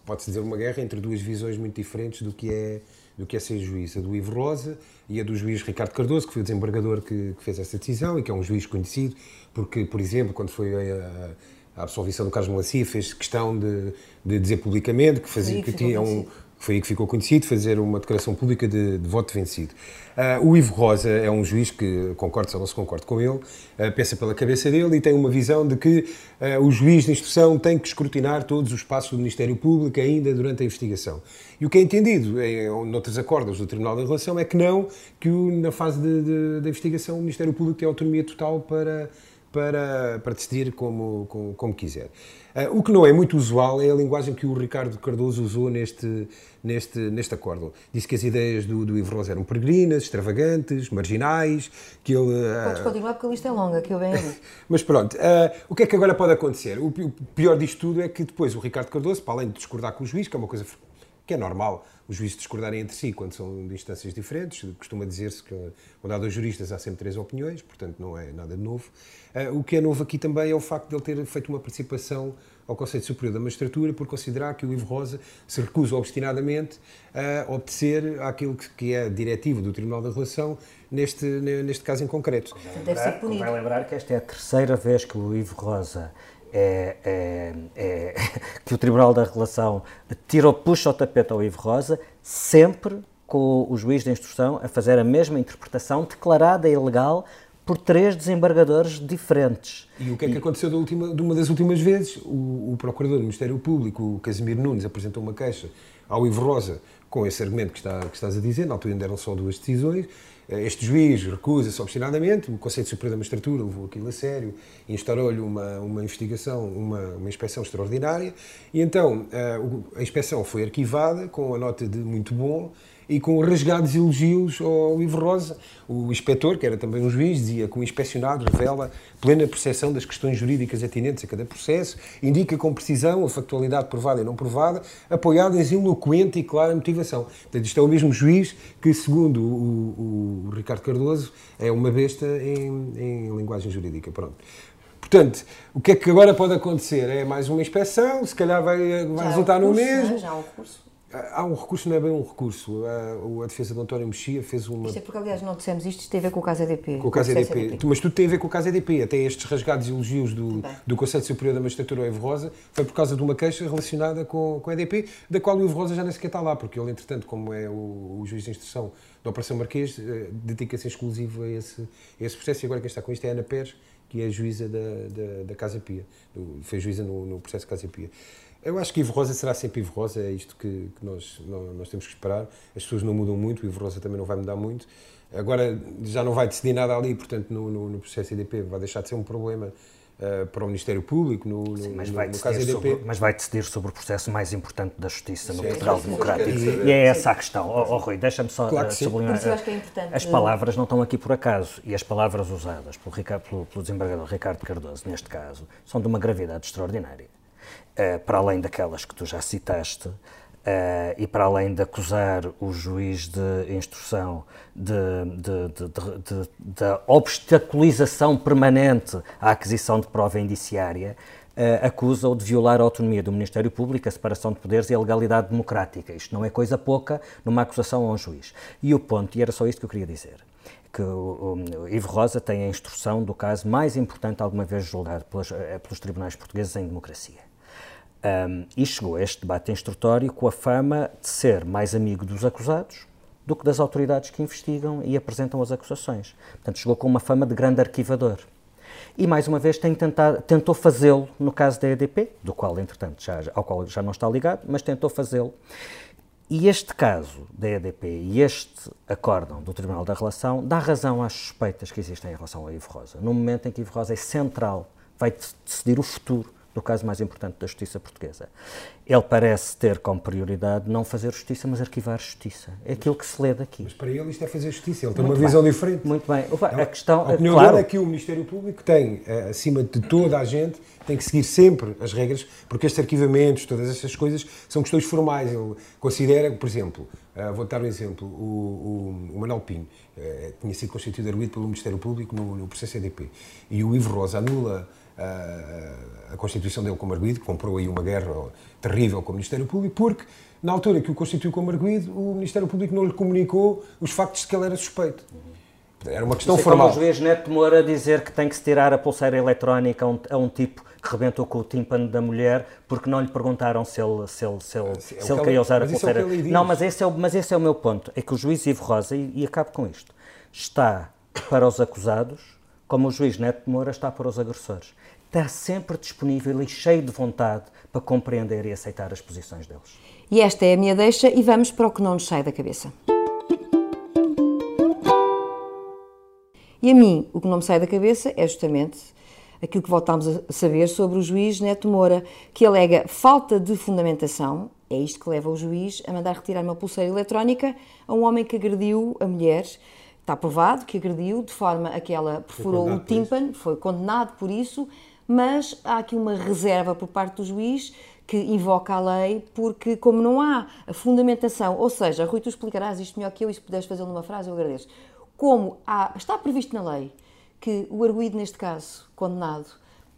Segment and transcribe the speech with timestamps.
[0.05, 2.81] pode-se dizer uma guerra, entre duas visões muito diferentes do que é
[3.17, 6.27] do que é ser juiz, a do Ivo Rosa e a do juiz Ricardo Cardoso,
[6.27, 9.15] que foi o desembargador que, que fez essa decisão e que é um juiz conhecido,
[9.53, 11.31] porque, por exemplo, quando foi a,
[11.77, 16.01] a absolvição do Carlos Melancia, fez questão de, de dizer publicamente que, fazia, que tinha
[16.01, 16.25] um,
[16.57, 19.73] foi aí que ficou conhecido, fazer uma declaração pública de, de voto vencido.
[20.15, 23.29] Uh, o Ivo Rosa é um juiz que, concordo ou não se concorda com ele,
[23.29, 23.41] uh,
[23.95, 26.05] pensa pela cabeça dele e tem uma visão de que
[26.39, 30.33] uh, o juiz de instrução tem que escrutinar todos os passos do Ministério Público ainda
[30.33, 31.21] durante a investigação.
[31.59, 34.87] E o que é entendido em noutros acordos do Tribunal da Relação é que não,
[35.19, 39.09] que o, na fase da investigação o Ministério Público tem autonomia total para
[39.55, 42.09] para, para decidir como, como, como quiser.
[42.53, 45.69] Uh, o que não é muito usual é a linguagem que o Ricardo Cardoso usou
[45.69, 46.27] neste,
[46.61, 47.73] neste, neste acordo.
[47.93, 51.71] Disse que as ideias do, do Ivo Rosa eram peregrinas, extravagantes, marginais,
[52.03, 52.33] que ele...
[52.33, 52.65] Uh...
[52.65, 54.35] Podes continuar porque a lista é longa, que eu venho
[54.67, 56.77] Mas pronto, uh, o que é que agora pode acontecer?
[56.77, 59.93] O, o pior disto tudo é que depois o Ricardo Cardoso, para além de discordar
[59.93, 60.65] com o juiz, que é uma coisa
[61.25, 64.69] que é normal os juízes discordarem entre si quando são de instâncias diferentes.
[64.77, 65.55] Costuma dizer-se que
[66.01, 68.89] quando há dois juristas há sempre três opiniões, portanto não é nada de novo.
[69.33, 71.59] Uh, o que é novo aqui também é o facto de ele ter feito uma
[71.59, 72.33] participação
[72.67, 76.79] ao Conselho Superior da Magistratura por considerar que o Ivo Rosa se recusa obstinadamente
[77.13, 80.57] a obedecer àquilo que é diretivo do Tribunal da Relação
[80.89, 82.55] neste, neste caso em concreto.
[82.83, 83.39] Deve ser punido.
[83.39, 86.11] Vai lembrar que esta é a terceira vez que o Ivo Rosa
[86.57, 88.15] é, é, é,
[88.63, 89.83] que o Tribunal da Relação
[90.25, 94.97] tira, puxa o tapete ao Ivo Rosa, sempre com o juiz de instrução a fazer
[94.97, 97.25] a mesma interpretação declarada ilegal
[97.65, 99.89] por três desembargadores diferentes.
[99.99, 102.17] E o que é que aconteceu de, última, de uma das últimas vezes?
[102.17, 105.67] O, o, Procurador do Ministério Público, o Casimiro Nunes, apresentou uma queixa
[106.07, 109.05] ao Ivo Rosa com esse argumento que, está, que estás a dizer, na altura ainda
[109.05, 110.05] eram só duas decisões,
[110.49, 114.53] este juiz recusa-se obstinadamente, o Conselho Superior da Magistratura levou aquilo a sério,
[114.88, 118.34] instaurou-lhe uma, uma investigação, uma, uma inspeção extraordinária,
[118.73, 119.60] e então eh,
[119.95, 122.71] a inspeção foi arquivada com a nota de muito bom,
[123.07, 125.57] e com rasgados elogios ao Ivo Rosa.
[125.87, 128.91] O inspetor, que era também um juiz, dizia que o inspecionado revela
[129.21, 134.21] plena percepção das questões jurídicas atinentes a cada processo, indica com precisão a factualidade provada
[134.21, 137.25] e não provada, apoiada em eloquente e clara motivação.
[137.43, 141.91] Portanto, isto é o mesmo juiz que, segundo o, o, o Ricardo Cardoso, é uma
[141.91, 144.11] besta em, em linguagem jurídica.
[144.11, 144.35] Pronto.
[144.99, 147.07] Portanto, o que é que agora pode acontecer?
[147.09, 150.17] É mais uma inspeção, se calhar vai, vai resultar no mesmo.
[150.17, 150.85] Já há um curso.
[151.32, 152.84] Há um recurso, não é bem um recurso.
[152.86, 154.88] A, a defesa de António Mexia fez uma.
[154.88, 156.97] Isto é porque, aliás, não dissemos isto, isto tem a ver com o caso EDP.
[156.97, 157.60] Com o caso EDP.
[157.60, 157.86] EDP.
[157.86, 159.01] Mas tudo tem a ver com o caso EDP.
[159.01, 162.93] Até estes rasgados elogios do, do Conselho Superior da Magistratura ao Evo Rosa foi por
[162.93, 166.04] causa de uma queixa relacionada com, com a EDP, da qual o Evo Rosa já
[166.04, 168.91] nem sequer está lá, porque ele, entretanto, como é o, o juiz de instrução
[169.23, 172.63] da Operação Marquês, eh, dedica-se exclusivo a esse, a esse processo.
[172.63, 173.75] E agora quem está com isto é a Ana Pérez,
[174.08, 176.06] que é a juíza da, da, da Casa Pia.
[176.62, 178.10] Foi juíza no, no processo Casa Pia.
[178.65, 181.88] Eu acho que Ivo Rosa será sempre Ivo Rosa, é isto que, que nós, nós
[181.88, 182.47] temos que esperar.
[182.75, 184.88] As pessoas não mudam muito, o Ivo Rosa também não vai mudar muito.
[185.32, 189.01] Agora já não vai decidir nada ali, portanto, no, no, no processo IDP vai deixar
[189.01, 192.60] de ser um problema uh, para o Ministério Público, no, Sim, mas, vai no caso
[192.60, 192.71] IDP.
[192.71, 196.49] Sobre, mas vai decidir sobre o processo mais importante da justiça no Portugal Democrático.
[196.49, 197.69] E é essa a questão.
[197.69, 199.39] Oh, oh Rui, deixa-me só claro uh, sublinhar.
[199.45, 203.65] É as palavras não estão aqui por acaso e as palavras usadas pelo, Ricardo, pelo,
[203.67, 207.28] pelo desembargador Ricardo Cardoso, neste caso, são de uma gravidade extraordinária.
[207.95, 210.10] Uh, para além daquelas que tu já citaste,
[210.65, 214.43] uh, e para além de acusar o juiz de instrução
[214.75, 214.93] de
[217.08, 221.15] obstaculização permanente à aquisição de prova indiciária,
[221.56, 224.99] uh, acusa-o de violar a autonomia do Ministério Público, a separação de poderes e a
[224.99, 226.12] legalidade democrática.
[226.12, 228.54] Isto não é coisa pouca numa acusação a um juiz.
[228.82, 230.36] E o ponto, e era só isto que eu queria dizer,
[230.91, 235.25] que o, o Ivo Rosa tem a instrução do caso mais importante alguma vez julgado
[235.25, 235.49] pelos,
[235.84, 237.44] pelos tribunais portugueses em democracia
[238.25, 242.43] um, e chegou a este debate instrutório com a fama de ser mais amigo dos
[242.43, 243.05] acusados
[243.45, 246.35] do que das autoridades que investigam e apresentam as acusações.
[246.53, 248.39] Portanto, chegou com uma fama de grande arquivador.
[249.15, 253.23] E, mais uma vez, tem tentado, tentou fazê-lo no caso da EDP, do qual, entretanto,
[253.23, 255.53] já, ao qual já não está ligado, mas tentou fazê-lo.
[256.49, 261.33] E este caso da EDP e este acórdão do Tribunal da Relação dá razão às
[261.33, 263.19] suspeitas que existem em relação a Ivo Rosa.
[263.21, 267.21] No momento em que Ivo Rosa é central, vai decidir o futuro do caso mais
[267.21, 268.49] importante da justiça portuguesa.
[269.07, 272.73] Ele parece ter como prioridade não fazer justiça, mas arquivar justiça.
[272.83, 273.83] É aquilo que se lê daqui.
[273.83, 276.05] Mas para ele isto é fazer justiça, ele tem Muito uma visão diferente.
[276.05, 276.43] Muito bem.
[276.61, 280.01] A questão, a opinião claro, dele é que o Ministério Público tem, eh, acima de
[280.01, 284.45] toda a gente, tem que seguir sempre as regras, porque estes arquivamentos, todas essas coisas,
[284.67, 285.53] são questões formais.
[285.53, 287.07] Ele considera, por exemplo,
[287.38, 291.53] uh, vou dar um exemplo, o, o, o Manuel Pinho uh, tinha sido constituído arguido
[291.53, 293.29] pelo Ministério Público no, no processo EDP,
[293.69, 298.34] e o Ivo Rosa anula a, a constituição dele como arguido, comprou aí uma guerra
[298.82, 300.25] terrível com o Ministério Público, porque
[300.62, 304.41] na altura que o constituiu como arguido, o Ministério Público não lhe comunicou os factos
[304.41, 305.23] de que ele era suspeito.
[306.06, 306.89] Era uma questão formal.
[306.89, 310.08] Como o juiz Neto Moura dizer que tem que se tirar a pulseira eletrónica a
[310.08, 313.83] um, a um tipo que rebentou com o tímpano da mulher porque não lhe perguntaram
[313.85, 316.21] se ele, se ele, se ele, é se ele queria usar a pulseira.
[316.21, 318.12] É não, mas esse, é o, mas esse é o meu ponto.
[318.15, 320.13] É que o juiz Ivo Rosa, e, e acabo com isto,
[320.52, 321.10] está
[321.50, 322.56] para os acusados
[322.87, 324.94] como o juiz Neto Moura está para os agressores
[325.38, 330.00] está sempre disponível e cheio de vontade para compreender e aceitar as posições deles.
[330.31, 332.54] E esta é a minha deixa e vamos para o que não nos sai da
[332.54, 332.92] cabeça.
[336.81, 338.98] E a mim, o que não me sai da cabeça é justamente
[339.62, 342.23] aquilo que voltámos a saber sobre o juiz Neto Moura,
[342.54, 344.71] que alega falta de fundamentação.
[344.90, 347.75] É isto que leva o juiz a mandar retirar uma pulseira eletrónica
[348.08, 349.65] a um homem que agrediu a mulher.
[350.21, 354.50] Está provado que agrediu de forma a que ela perfurou o tímpano, foi condenado por
[354.50, 354.88] isso,
[355.28, 357.94] mas há aqui uma reserva por parte do juiz
[358.28, 363.19] que invoca a lei, porque como não há fundamentação, ou seja, Rui, tu explicarás isto
[363.19, 364.88] melhor que eu e se puderes fazê-lo numa frase, eu agradeço.
[365.38, 367.13] Como há, está previsto na lei
[367.60, 369.67] que o arguído, neste caso, condenado,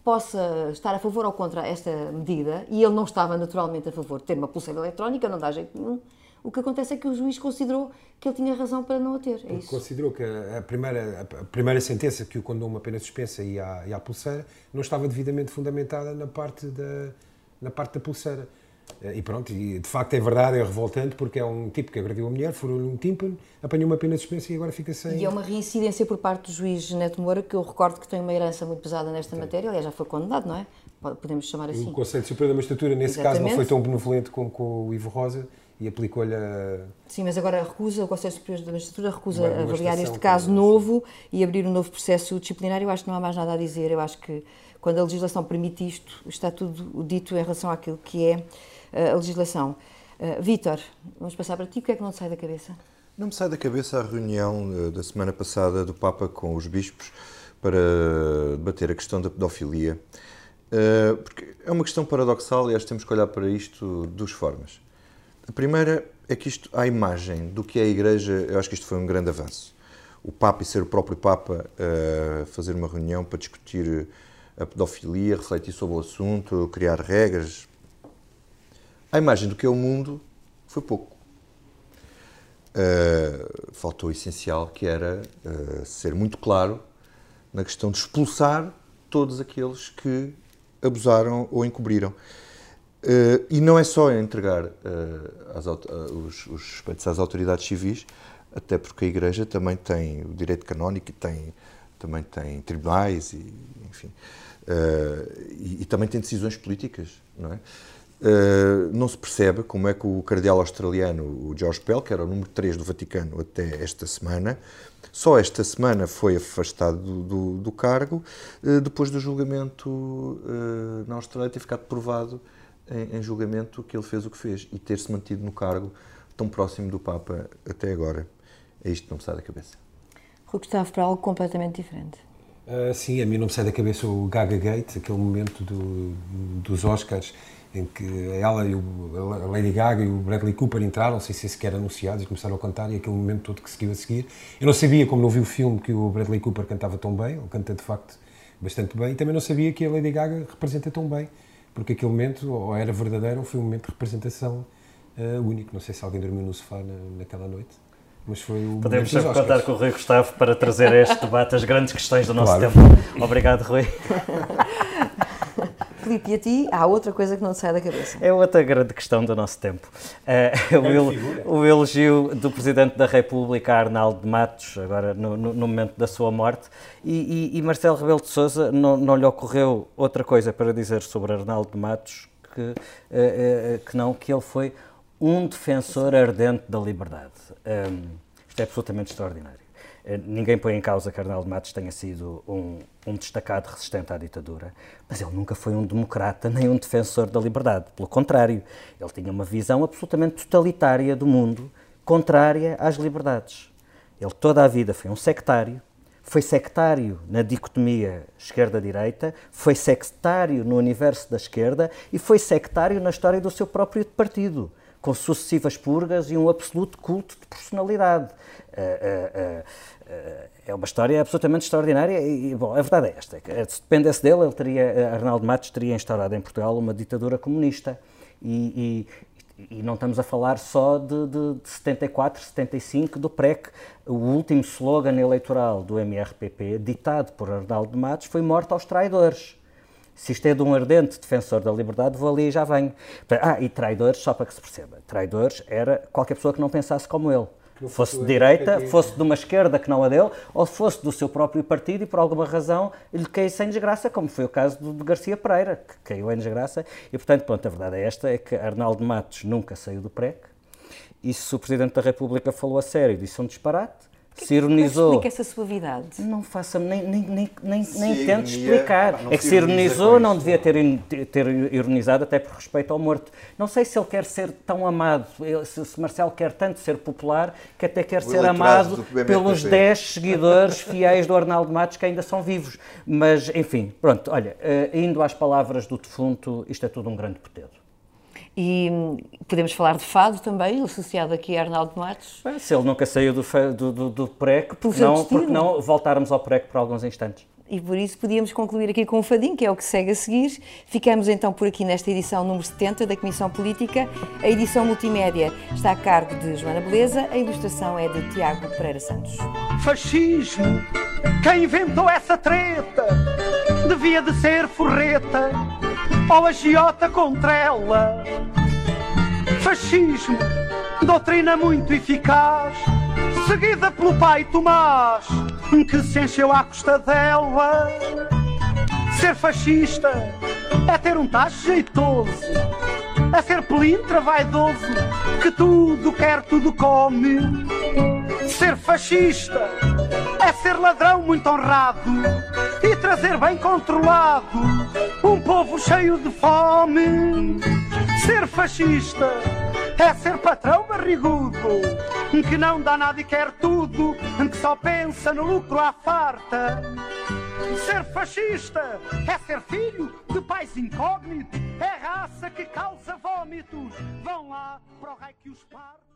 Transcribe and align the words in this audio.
possa 0.03 0.70
estar 0.72 0.95
a 0.95 0.99
favor 0.99 1.26
ou 1.26 1.34
contra 1.34 1.68
esta 1.68 1.91
medida, 2.14 2.66
e 2.70 2.82
ele 2.82 2.93
não 2.93 3.03
estava 3.03 3.38
naturalmente 3.38 3.89
a 3.89 3.91
favor 3.91 4.20
de 4.20 4.26
ter 4.26 4.38
uma 4.38 4.47
pulseira 4.47 4.80
eletrónica, 4.80 5.28
não 5.28 5.38
dá 5.38 5.51
jeito 5.51 5.78
nenhum, 5.78 5.99
o 6.47 6.51
que 6.51 6.61
acontece 6.61 6.93
é 6.93 6.97
que 6.97 7.05
o 7.05 7.13
juiz 7.13 7.37
considerou 7.37 7.91
que 8.21 8.29
ele 8.29 8.35
tinha 8.35 8.55
razão 8.55 8.81
para 8.81 8.97
não 8.97 9.15
a 9.15 9.19
ter. 9.19 9.41
É. 9.45 9.59
Considerou 9.67 10.11
que 10.11 10.23
a 10.23 10.61
primeira, 10.61 11.27
a 11.41 11.43
primeira 11.43 11.81
sentença 11.81 12.23
que 12.23 12.39
o 12.39 12.41
condenou 12.41 12.69
uma 12.69 12.79
pena 12.79 12.97
suspensa 12.99 13.43
e 13.43 13.59
à, 13.59 13.83
e 13.85 13.93
à 13.93 13.99
pulseira 13.99 14.45
não 14.73 14.79
estava 14.79 15.09
devidamente 15.09 15.51
fundamentada 15.51 16.13
na 16.13 16.25
parte 16.25 16.67
da, 16.67 17.09
na 17.61 17.69
parte 17.69 17.95
da 17.95 17.99
pulseira. 17.99 18.47
E 19.13 19.21
pronto, 19.21 19.51
e 19.51 19.79
de 19.79 19.87
facto 19.87 20.13
é 20.13 20.19
verdade, 20.21 20.57
é 20.57 20.63
revoltante, 20.63 21.17
porque 21.17 21.37
é 21.37 21.43
um 21.43 21.69
tipo 21.69 21.91
que 21.91 21.99
agrediu 21.99 22.25
a 22.25 22.29
mulher, 22.29 22.53
furou-lhe 22.53 22.85
um 22.85 22.95
tímpano, 22.95 23.37
apanhou 23.61 23.85
uma 23.85 23.97
pena 23.97 24.15
de 24.15 24.21
suspensa 24.21 24.53
e 24.53 24.55
agora 24.55 24.71
fica 24.71 24.93
sem. 24.93 25.19
E 25.19 25.25
é 25.25 25.29
uma 25.29 25.41
reincidência 25.41 26.05
por 26.05 26.17
parte 26.17 26.49
do 26.49 26.53
juiz 26.53 26.89
Neto 26.91 27.21
Moura, 27.21 27.43
que 27.43 27.53
eu 27.53 27.61
recordo 27.61 27.99
que 27.99 28.07
tem 28.07 28.21
uma 28.21 28.33
herança 28.33 28.65
muito 28.65 28.81
pesada 28.81 29.11
nesta 29.11 29.35
matéria, 29.35 29.67
aliás, 29.67 29.83
já 29.83 29.91
foi 29.91 30.05
condenado, 30.05 30.47
não 30.47 30.55
é? 30.55 30.65
Podemos 31.21 31.49
chamar 31.49 31.69
assim. 31.69 31.89
O 31.89 31.91
Conselho 31.91 32.25
Superior 32.25 32.53
da 32.53 32.55
Magistratura, 32.55 32.95
nesse 32.95 33.19
Exatamente. 33.19 33.39
caso, 33.39 33.49
não 33.49 33.55
foi 33.57 33.65
tão 33.65 33.81
benevolente 33.81 34.31
como 34.31 34.49
com 34.49 34.87
o 34.87 34.93
Ivo 34.93 35.09
Rosa 35.09 35.45
e 35.80 35.88
aplicou-lhe 35.88 36.34
a... 36.34 36.80
Sim, 37.07 37.23
mas 37.23 37.38
agora 37.38 37.61
recusa, 37.61 38.03
o 38.03 38.07
Conselho 38.07 38.34
Superior 38.34 38.65
da 38.65 38.71
Magistratura 38.71 39.11
recusa 39.11 39.47
avaliar 39.61 39.99
este 39.99 40.17
caso 40.17 40.51
novo 40.51 41.03
e 41.32 41.43
abrir 41.43 41.65
um 41.67 41.71
novo 41.71 41.91
processo 41.91 42.39
disciplinar. 42.39 42.82
Eu 42.82 42.89
acho 42.89 43.03
que 43.03 43.09
não 43.09 43.17
há 43.17 43.19
mais 43.19 43.36
nada 43.36 43.53
a 43.53 43.57
dizer. 43.57 43.91
Eu 43.91 43.99
acho 43.99 44.17
que 44.17 44.43
quando 44.82 44.97
a 44.97 45.03
legislação 45.03 45.43
permite 45.43 45.88
isto, 45.88 46.23
está 46.28 46.49
tudo 46.49 47.03
dito 47.03 47.36
em 47.36 47.41
relação 47.41 47.69
àquilo 47.69 47.99
que 48.03 48.25
é 48.25 48.43
eh, 48.91 49.11
a 49.11 49.15
legislação. 49.15 49.75
Uh, 50.19 50.41
Vítor, 50.41 50.80
vamos 51.19 51.36
passar 51.36 51.55
para 51.55 51.67
ti. 51.67 51.80
O 51.80 51.82
que 51.84 51.91
é 51.91 51.95
que 51.95 52.01
não 52.01 52.11
te 52.11 52.17
sai 52.17 52.30
da 52.30 52.38
cabeça? 52.38 52.75
Não 53.15 53.28
me 53.28 53.34
sai 53.34 53.49
da 53.49 53.57
cabeça 53.57 53.99
a 53.99 54.03
reunião 54.03 54.71
eh, 54.88 54.91
da 54.91 55.03
semana 55.03 55.32
passada 55.32 55.86
do 55.86 55.93
Papa 55.93 56.28
com 56.28 56.55
os 56.55 56.65
bispos 56.65 57.11
para 57.61 57.78
debater 58.51 58.89
a 58.89 58.95
questão 58.95 59.21
da 59.21 59.30
pedofilia. 59.30 59.99
Uh, 60.71 61.17
porque 61.17 61.55
é 61.65 61.71
uma 61.71 61.84
questão 61.84 62.03
paradoxal 62.03 62.69
e 62.71 62.75
acho 62.75 62.86
que 62.86 62.89
temos 62.89 63.03
que 63.03 63.13
olhar 63.13 63.28
para 63.28 63.47
isto 63.47 64.07
de 64.07 64.13
duas 64.13 64.32
formas. 64.32 64.80
A 65.47 65.51
primeira 65.53 66.05
é 66.27 66.35
que 66.35 66.49
isto, 66.49 66.69
a 66.73 66.85
imagem 66.85 67.47
do 67.47 67.63
que 67.63 67.79
é 67.79 67.83
a 67.83 67.87
Igreja, 67.87 68.33
eu 68.33 68.59
acho 68.59 68.67
que 68.67 68.75
isto 68.75 68.85
foi 68.85 68.97
um 68.97 69.05
grande 69.05 69.29
avanço. 69.29 69.73
O 70.21 70.29
Papa 70.29 70.61
e 70.61 70.65
ser 70.65 70.81
o 70.81 70.85
próprio 70.85 71.15
Papa 71.15 71.65
uh, 71.79 72.45
fazer 72.47 72.75
uma 72.75 72.87
reunião 72.87 73.23
para 73.23 73.39
discutir 73.39 74.09
a 74.59 74.65
pedofilia, 74.65 75.37
refletir 75.37 75.71
sobre 75.71 75.95
o 75.95 75.99
assunto, 75.99 76.67
criar 76.67 76.99
regras. 76.99 77.65
A 79.09 79.17
imagem 79.17 79.47
do 79.47 79.55
que 79.55 79.65
é 79.65 79.69
o 79.69 79.75
mundo 79.75 80.19
foi 80.67 80.83
pouco. 80.83 81.15
Uh, 82.75 83.71
faltou 83.71 84.09
o 84.09 84.11
essencial, 84.11 84.67
que 84.67 84.85
era 84.85 85.21
uh, 85.45 85.85
ser 85.85 86.13
muito 86.13 86.37
claro 86.37 86.83
na 87.53 87.63
questão 87.63 87.89
de 87.89 87.99
expulsar 87.99 88.73
todos 89.09 89.39
aqueles 89.39 89.89
que 89.89 90.33
abusaram 90.81 91.47
ou 91.49 91.63
encobriram. 91.63 92.13
Uh, 93.03 93.45
e 93.49 93.61
não 93.61 93.77
é 93.77 93.83
só 93.83 94.11
entregar 94.11 94.71
as, 95.53 95.65
os, 95.67 96.47
os 96.47 96.63
suspeitos 96.63 97.05
às 97.07 97.19
autoridades 97.19 97.65
civis, 97.65 98.05
até 98.55 98.77
porque 98.77 99.05
a 99.05 99.07
Igreja 99.07 99.45
também 99.45 99.75
tem 99.75 100.23
o 100.23 100.33
direito 100.33 100.65
canónico 100.65 101.09
e 101.09 101.13
tem, 101.13 101.53
também 101.99 102.23
tem 102.23 102.59
tribunais, 102.61 103.33
e, 103.33 103.53
enfim. 103.89 104.11
Uh, 104.63 105.31
e, 105.51 105.77
e, 105.81 105.85
também 105.85 106.09
tem 106.09 106.19
decisões 106.19 106.57
políticas, 106.57 107.21
não 107.37 107.53
é? 107.53 107.59
Uh, 108.19 108.89
não 108.91 109.07
se 109.07 109.17
percebe 109.17 109.61
como 109.61 109.87
é 109.87 109.93
que 109.93 110.05
o 110.05 110.23
cardeal 110.23 110.59
australiano, 110.59 111.23
o 111.23 111.53
George 111.55 111.79
Pell, 111.79 112.01
que 112.01 112.11
era 112.11 112.23
o 112.23 112.27
número 112.27 112.49
3 112.49 112.75
do 112.75 112.83
Vaticano 112.83 113.39
até 113.39 113.81
esta 113.81 114.07
semana, 114.07 114.57
só 115.11 115.39
esta 115.39 115.63
semana 115.63 116.07
foi 116.07 116.35
afastado 116.35 116.97
do, 116.97 117.21
do, 117.21 117.57
do 117.59 117.71
cargo, 117.71 118.23
uh, 118.63 118.81
depois 118.81 119.11
do 119.11 119.19
julgamento 119.19 120.41
na 121.07 121.15
Austrália 121.15 121.49
ter 121.49 121.59
ficado 121.59 121.81
provado 121.81 122.41
em, 122.89 123.17
em, 123.17 123.21
julgamento 123.21 123.83
que 123.83 123.95
ele 123.95 124.03
fez 124.03 124.25
o 124.25 124.29
que 124.29 124.38
fez 124.38 124.67
e 124.71 124.79
ter-se 124.79 125.11
mantido 125.11 125.43
no 125.43 125.51
cargo 125.51 125.91
tão 126.35 126.47
próximo 126.47 126.89
do 126.89 126.99
Papa 126.99 127.49
até 127.69 127.91
agora. 127.91 128.27
É 128.83 128.89
isto 128.89 129.05
que 129.05 129.11
não 129.11 129.17
me 129.17 129.23
sai 129.23 129.35
da 129.35 129.41
cabeça. 129.41 129.77
Rui 130.45 130.59
Gustavo, 130.59 130.91
para 130.91 131.03
algo 131.03 131.21
completamente 131.21 131.81
diferente. 131.81 132.19
Uh, 132.67 132.93
sim, 132.93 133.21
a 133.21 133.25
mim 133.25 133.38
não 133.38 133.47
me 133.47 133.53
sai 133.53 133.65
da 133.65 133.71
cabeça 133.71 134.05
o 134.07 134.27
Gaga 134.27 134.57
Gate, 134.57 134.97
aquele 134.97 135.17
momento 135.17 135.63
do, 135.63 136.13
dos 136.61 136.83
Oscars 136.83 137.33
em 137.73 137.85
que 137.85 138.29
ela 138.41 138.65
e 138.65 138.73
o, 138.73 139.33
a 139.33 139.45
Lady 139.47 139.71
Gaga 139.71 140.03
e 140.03 140.07
o 140.07 140.17
Bradley 140.17 140.53
Cooper 140.53 140.81
entraram, 140.81 141.19
sem 141.19 141.33
ser 141.33 141.49
sequer 141.49 141.75
anunciados, 141.75 142.23
e 142.23 142.25
começaram 142.25 142.55
a 142.55 142.59
cantar, 142.59 142.91
e 142.91 142.95
aquele 142.95 143.15
momento 143.15 143.43
todo 143.43 143.61
que 143.61 143.69
seguiu 143.69 143.91
a 143.91 143.95
seguir. 143.95 144.25
Eu 144.59 144.65
não 144.65 144.73
sabia, 144.73 145.05
como 145.05 145.21
não 145.21 145.29
vi 145.29 145.39
o 145.39 145.45
filme, 145.45 145.79
que 145.79 145.93
o 145.93 146.09
Bradley 146.09 146.39
Cooper 146.39 146.65
cantava 146.65 146.97
tão 146.97 147.15
bem, 147.15 147.33
ele 147.33 147.47
canta 147.49 147.73
de 147.73 147.83
facto 147.83 148.17
bastante 148.59 148.97
bem, 148.97 149.11
e 149.11 149.15
também 149.15 149.33
não 149.33 149.41
sabia 149.41 149.71
que 149.71 149.85
a 149.85 149.89
Lady 149.89 150.11
Gaga 150.11 150.45
representa 150.49 150.89
tão 150.89 151.07
bem, 151.07 151.29
porque 151.78 151.93
aquele 151.93 152.09
momento 152.09 152.51
ou 152.51 152.75
era 152.75 152.91
verdadeiro 152.91 153.38
ou 153.38 153.45
foi 153.45 153.59
um 153.59 153.63
momento 153.63 153.86
de 153.86 153.91
representação 153.91 154.65
uh, 155.15 155.47
único. 155.47 155.69
Não 155.71 155.80
sei 155.80 155.93
se 155.93 156.03
alguém 156.03 156.19
dormiu 156.19 156.41
no 156.41 156.51
sofá 156.51 156.78
na, 156.78 157.19
naquela 157.19 157.47
noite. 157.47 157.69
Mas 158.25 158.41
foi 158.41 158.65
o 158.65 158.80
Podemos 158.82 159.11
sempre 159.11 159.32
contar 159.32 159.61
com 159.61 159.73
o 159.73 159.75
Rui 159.75 159.91
Gustavo 159.91 160.34
para 160.34 160.55
trazer 160.55 160.88
a 160.88 160.99
este 160.99 161.21
debate 161.21 161.55
as 161.55 161.63
grandes 161.63 161.93
questões 161.93 162.25
do 162.25 162.34
nosso 162.34 162.57
claro. 162.57 162.73
tempo. 162.73 163.23
Obrigado, 163.23 163.61
Rui. 163.61 163.84
Filipe, 166.08 166.32
e 166.32 166.34
a 166.34 166.39
ti 166.39 166.68
há 166.72 166.86
outra 166.86 167.12
coisa 167.12 167.36
que 167.36 167.43
não 167.43 167.51
te 167.51 167.60
sai 167.60 167.74
da 167.74 167.82
cabeça. 167.82 168.18
É 168.22 168.32
outra 168.32 168.64
grande 168.64 168.93
questão 168.93 169.24
do 169.24 169.36
nosso 169.36 169.60
tempo. 169.60 169.88
Uh, 170.26 171.43
o, 171.45 171.60
o, 171.60 171.66
elogio 171.66 172.32
do 172.34 172.49
Presidente 172.49 172.97
da 172.97 173.05
República, 173.05 173.74
Arnaldo 173.74 174.22
de 174.22 174.28
Matos, 174.28 174.78
agora 174.78 175.14
no, 175.14 175.36
no, 175.36 175.53
no 175.53 175.68
momento 175.68 175.93
da 175.97 176.08
sua 176.08 176.32
morte, 176.32 176.70
e, 177.03 177.51
e, 177.53 177.58
e 177.58 177.62
Marcelo 177.62 177.97
Rebelo 177.97 178.22
de 178.22 178.28
Sousa 178.28 178.72
não, 178.72 178.95
não 178.95 179.16
lhe 179.16 179.26
ocorreu 179.26 179.88
outra 179.97 180.24
coisa 180.24 180.53
para 180.53 180.74
dizer 180.74 181.01
sobre 181.01 181.34
Arnaldo 181.34 181.72
de 181.72 181.78
Matos 181.78 182.30
que, 182.53 182.62
uh, 182.62 182.72
uh, 182.72 183.80
que 183.86 183.97
não 183.97 184.14
que 184.14 184.32
ele 184.32 184.41
foi 184.41 184.74
um 185.20 185.47
defensor 185.47 186.16
ardente 186.16 186.64
da 186.70 186.80
liberdade. 186.80 187.32
Um, 187.66 188.18
isto 188.47 188.60
é 188.60 188.64
absolutamente 188.64 189.12
extraordinário. 189.12 189.66
Uh, 190.08 190.18
ninguém 190.26 190.58
põe 190.58 190.74
em 190.74 190.80
causa 190.80 191.12
que 191.12 191.20
Arnaldo 191.20 191.49
Matos 191.49 191.74
tenha 191.74 191.91
sido 191.91 192.41
um, 192.47 192.80
um, 193.05 193.16
destacado 193.16 193.68
resistente 193.68 194.14
à 194.14 194.18
ditadura, 194.18 194.74
mas 195.10 195.20
ele 195.20 195.32
nunca 195.32 195.53
foi 195.53 195.76
um 195.76 195.86
democrata 195.86 196.49
nem 196.49 196.70
um 196.70 196.78
defensor 196.78 197.30
da 197.30 197.41
liberdade. 197.41 197.88
Pelo 197.93 198.08
contrário, 198.08 198.64
ele 199.01 199.10
tinha 199.12 199.30
uma 199.30 199.43
visão 199.43 199.84
absolutamente 199.84 200.47
totalitária 200.47 201.14
do 201.14 201.28
mundo, 201.28 201.70
contrária 202.05 202.78
às 202.80 202.95
liberdades. 202.95 203.70
Ele 204.22 204.32
toda 204.32 204.64
a 204.64 204.68
vida 204.70 204.93
foi 204.93 205.12
um 205.12 205.16
sectário, 205.16 205.82
foi 206.24 206.41
sectário 206.41 207.20
na 207.28 207.41
dicotomia 207.41 208.26
esquerda-direita, 208.38 209.34
foi 209.51 209.76
sectário 209.76 210.64
no 210.64 210.78
universo 210.78 211.30
da 211.30 211.36
esquerda 211.36 211.91
e 212.14 212.18
foi 212.18 212.39
sectário 212.39 213.01
na 213.01 213.10
história 213.10 213.41
do 213.41 213.51
seu 213.51 213.68
próprio 213.68 214.05
partido 214.05 214.72
com 215.01 215.13
sucessivas 215.13 215.77
purgas 215.77 216.31
e 216.31 216.37
um 216.37 216.49
absoluto 216.49 216.97
culto 216.97 217.37
de 217.39 217.47
personalidade. 217.47 218.33
Uh, 218.71 219.61
uh, 219.61 219.61
uh, 219.61 220.47
é 220.67 220.75
uma 220.75 220.85
história 220.85 221.21
absolutamente 221.21 221.63
extraordinária 221.63 222.19
e, 222.21 222.53
bom, 222.55 222.73
a 222.73 222.81
verdade 222.81 223.07
é 223.07 223.15
esta, 223.17 223.41
é 223.47 223.65
se 223.65 223.81
dependesse 223.81 224.21
dele, 224.21 224.41
ele 224.41 224.53
teria, 224.53 225.13
Arnaldo 225.13 225.45
Matos 225.45 225.69
teria 225.69 225.95
instaurado 225.95 226.35
em 226.35 226.41
Portugal 226.41 226.77
uma 226.77 226.93
ditadura 226.93 227.37
comunista 227.37 227.97
e, 228.41 229.07
e, 229.57 229.67
e 229.77 229.81
não 229.81 229.95
estamos 229.95 230.19
a 230.19 230.23
falar 230.23 230.59
só 230.59 230.97
de, 230.97 231.27
de, 231.27 231.53
de 231.61 231.69
74, 231.69 232.41
75, 232.43 233.17
do 233.17 233.29
PREC. 233.29 233.69
O 234.05 234.13
último 234.13 234.61
slogan 234.61 235.19
eleitoral 235.19 235.83
do 235.83 235.99
MRPP, 235.99 236.77
ditado 236.79 237.31
por 237.33 237.49
Arnaldo 237.49 237.97
Matos, 237.97 238.27
foi 238.27 238.41
morte 238.41 238.73
aos 238.73 238.85
traidores. 238.85 239.57
Se 240.18 240.32
isto 240.32 240.45
é 240.47 240.53
de 240.53 240.63
um 240.63 240.74
ardente 240.74 241.20
defensor 241.20 241.61
da 241.61 241.72
liberdade, 241.72 242.18
vou 242.18 242.34
ali 242.34 242.47
e 242.47 242.51
já 242.51 242.63
venho. 242.63 242.91
Ah, 243.39 243.61
e 243.61 243.70
traidores, 243.70 244.20
só 244.20 244.34
para 244.34 244.47
que 244.47 244.53
se 244.53 244.59
perceba. 244.59 244.97
Traidores 245.05 245.63
era 245.68 246.03
qualquer 246.11 246.34
pessoa 246.34 246.53
que 246.53 246.59
não 246.59 246.70
pensasse 246.70 247.07
como 247.07 247.32
ele. 247.32 247.45
Fosse 247.88 248.18
de 248.18 248.26
direita, 248.26 248.82
fosse 248.88 249.15
de 249.15 249.22
uma 249.22 249.36
esquerda 249.36 249.78
que 249.78 249.88
não 249.88 250.03
a 250.03 250.09
dele, 250.09 250.32
ou 250.51 250.65
fosse 250.65 251.03
do 251.03 251.11
seu 251.11 251.30
próprio 251.30 251.63
partido 251.63 252.03
e 252.03 252.07
por 252.07 252.20
alguma 252.20 252.43
razão 252.43 252.91
lhe 253.13 253.28
caísse 253.28 253.63
em 253.63 253.68
desgraça, 253.70 254.09
como 254.09 254.28
foi 254.28 254.45
o 254.45 254.49
caso 254.49 254.80
de 254.80 255.03
Garcia 255.03 255.38
Pereira, 255.38 255.84
que 255.88 255.93
caiu 256.03 256.32
em 256.32 256.38
desgraça. 256.38 256.84
E 257.13 257.18
portanto, 257.20 257.43
pronto, 257.43 257.68
a 257.68 257.70
verdade 257.70 257.97
é 257.97 258.03
esta, 258.03 258.32
é 258.32 258.39
que 258.39 258.55
Arnaldo 258.55 259.03
Matos 259.03 259.43
nunca 259.43 259.76
saiu 259.76 260.01
do 260.01 260.09
PREC, 260.09 260.39
e 261.24 261.32
se 261.32 261.55
o 261.55 261.59
Presidente 261.59 261.93
da 261.93 262.01
República 262.01 262.51
falou 262.51 262.80
a 262.80 262.82
sério, 262.82 263.15
disse 263.15 263.39
um 263.39 263.45
disparate, 263.45 264.07
se 264.45 264.55
ironizou. 264.55 265.13
Explica 265.13 265.27
essa 265.27 265.43
suavidade. 265.43 266.21
Não 266.21 266.41
faça, 266.43 266.77
nem, 266.79 267.03
nem, 267.03 267.21
nem, 267.21 267.49
nem, 267.63 267.83
Se 267.83 267.99
nem 267.99 268.15
tente 268.25 268.53
ironia- 268.57 268.73
explicar. 268.75 269.19
é 269.31 269.38
que 269.38 269.43
se 269.43 269.55
ironizou, 269.55 270.19
não 270.19 270.38
devia 270.38 270.57
ter, 270.57 270.75
ter 271.31 271.47
ironizado, 271.73 272.23
até 272.23 272.39
por 272.39 272.53
respeito 272.55 272.91
ao 272.93 272.99
morto. 272.99 273.31
Não 273.57 273.67
sei 273.67 273.83
se 273.85 273.97
ele 273.97 274.05
quer 274.05 274.23
ser 274.25 274.51
tão 274.65 274.85
amado, 274.88 275.25
se, 275.65 275.85
se 275.85 275.99
Marcelo 275.99 276.31
quer 276.31 276.51
tanto 276.53 276.79
ser 276.79 276.97
popular, 276.97 277.55
que 277.77 277.85
até 277.85 278.03
quer 278.03 278.21
ser 278.21 278.38
eleitorado 278.38 278.93
amado 278.95 279.25
pelos 279.25 279.63
10 279.63 279.99
seguidores 280.13 280.79
fiéis 280.81 281.25
do 281.27 281.35
Arnaldo 281.35 281.71
Matos 281.71 281.97
que 281.97 282.05
ainda 282.05 282.21
são 282.21 282.41
vivos. 282.41 282.77
Mas, 283.05 283.49
enfim, 283.55 283.93
pronto, 284.01 284.31
olha, 284.31 284.55
eh, 284.61 284.89
indo 284.93 285.21
às 285.21 285.33
palavras 285.33 285.85
do 285.88 285.97
defunto, 285.97 286.65
isto 286.69 286.85
é 286.85 286.89
tudo 286.89 287.09
um 287.09 287.15
grande 287.15 287.39
potedo. 287.39 287.76
E 288.60 288.89
podemos 289.47 289.72
falar 289.72 289.97
de 289.97 290.03
fado 290.03 290.39
também, 290.39 290.82
associado 290.82 291.32
aqui 291.32 291.55
a 291.55 291.62
Arnaldo 291.62 291.91
Matos. 291.95 292.41
Bem, 292.43 292.58
Se 292.58 292.74
ele 292.74 292.84
nunca 292.84 293.05
saiu 293.05 293.32
do, 293.32 293.43
do, 293.76 293.91
do, 293.91 294.10
do 294.10 294.28
PREC, 294.28 294.76
porque 294.78 294.99
não, 294.99 295.24
porque 295.24 295.51
não 295.51 295.80
voltarmos 295.80 296.32
ao 296.32 296.39
PREC 296.39 296.68
por 296.68 296.80
alguns 296.80 297.03
instantes? 297.03 297.45
E 297.70 297.80
por 297.80 297.97
isso 297.97 298.18
podíamos 298.18 298.51
concluir 298.53 298.89
aqui 298.89 299.05
com 299.05 299.20
o 299.20 299.24
fadinho, 299.24 299.55
que 299.55 299.66
é 299.66 299.70
o 299.70 299.76
que 299.76 299.84
segue 299.84 300.12
a 300.12 300.16
seguir. 300.16 300.58
Ficamos 300.88 301.28
então 301.28 301.53
por 301.53 301.68
aqui 301.68 301.86
nesta 301.86 302.10
edição 302.10 302.43
número 302.43 302.64
70 302.64 303.05
da 303.05 303.16
Comissão 303.16 303.49
Política. 303.49 304.10
A 304.41 304.49
edição 304.49 304.86
multimédia 304.86 305.53
está 305.76 305.91
a 305.91 305.95
cargo 305.95 306.34
de 306.36 306.55
Joana 306.55 306.82
Beleza, 306.82 307.28
a 307.30 307.38
ilustração 307.38 307.99
é 307.99 308.08
de 308.08 308.28
Tiago 308.34 308.68
Pereira 308.70 308.99
Santos. 308.99 309.38
Fascismo, 309.84 310.82
quem 311.43 311.66
inventou 311.66 312.10
essa 312.10 312.38
treta 312.38 313.05
devia 313.88 314.22
de 314.22 314.34
ser 314.36 314.68
forreta 314.68 315.51
ou 316.30 316.45
agiota 316.45 317.09
contra 317.09 317.53
ela. 317.53 318.23
Fascismo, 319.61 320.38
doutrina 321.01 321.55
muito 321.55 321.93
eficaz, 321.93 322.75
seguida 323.47 323.91
pelo 323.91 324.13
pai 324.15 324.43
Tomás, 324.45 325.25
que 325.89 326.01
se 326.01 326.19
encheu 326.19 326.51
à 326.51 326.63
custa 326.63 326.99
dela. 326.99 327.88
Ser 329.19 329.36
fascista 329.36 330.09
é 330.88 330.97
ter 330.97 331.17
um 331.17 331.28
tacho 331.28 331.65
jeitoso, 331.65 332.32
é 333.36 333.41
ser 333.41 333.61
pelintra 333.63 334.21
vaidoso, 334.21 334.86
que 335.41 335.49
tudo 335.51 336.11
quer, 336.11 336.41
tudo 336.43 336.73
come. 336.73 337.39
Ser 338.47 338.75
fascista 338.78 339.69
é 340.47 340.53
ser 340.53 340.79
ladrão 340.79 341.21
muito 341.21 341.49
honrado 341.49 342.09
e 342.81 342.95
trazer 342.95 343.37
bem 343.37 343.57
controlado 343.57 344.57
um 345.21 345.41
povo 345.41 345.77
cheio 345.77 346.17
de 346.17 346.31
fome. 346.31 347.59
Ser 348.25 348.47
fascista 348.47 349.25
é 349.97 350.13
ser 350.13 350.37
patrão 350.37 350.85
barrigudo 350.87 351.57
que 352.47 352.57
não 352.57 352.79
dá 352.81 352.97
nada 352.97 353.19
e 353.19 353.25
quer 353.25 353.51
tudo, 353.53 354.15
que 354.49 354.57
só 354.57 354.73
pensa 354.75 355.33
no 355.33 355.43
lucro 355.43 355.79
à 355.79 355.91
farta. 355.91 356.81
Ser 357.85 358.05
fascista 358.05 359.01
é 359.27 359.37
ser 359.39 359.59
filho 359.61 360.13
de 360.29 360.39
pais 360.39 360.77
incógnitos, 360.77 361.59
é 361.79 362.05
raça 362.05 362.49
que 362.49 362.63
causa 362.65 363.17
vômitos. 363.17 363.91
Vão 364.23 364.49
lá 364.49 364.79
para 365.01 365.11
o 365.11 365.15
raio 365.15 365.35
que 365.43 365.49
os 365.49 365.63
parte. 365.65 366.07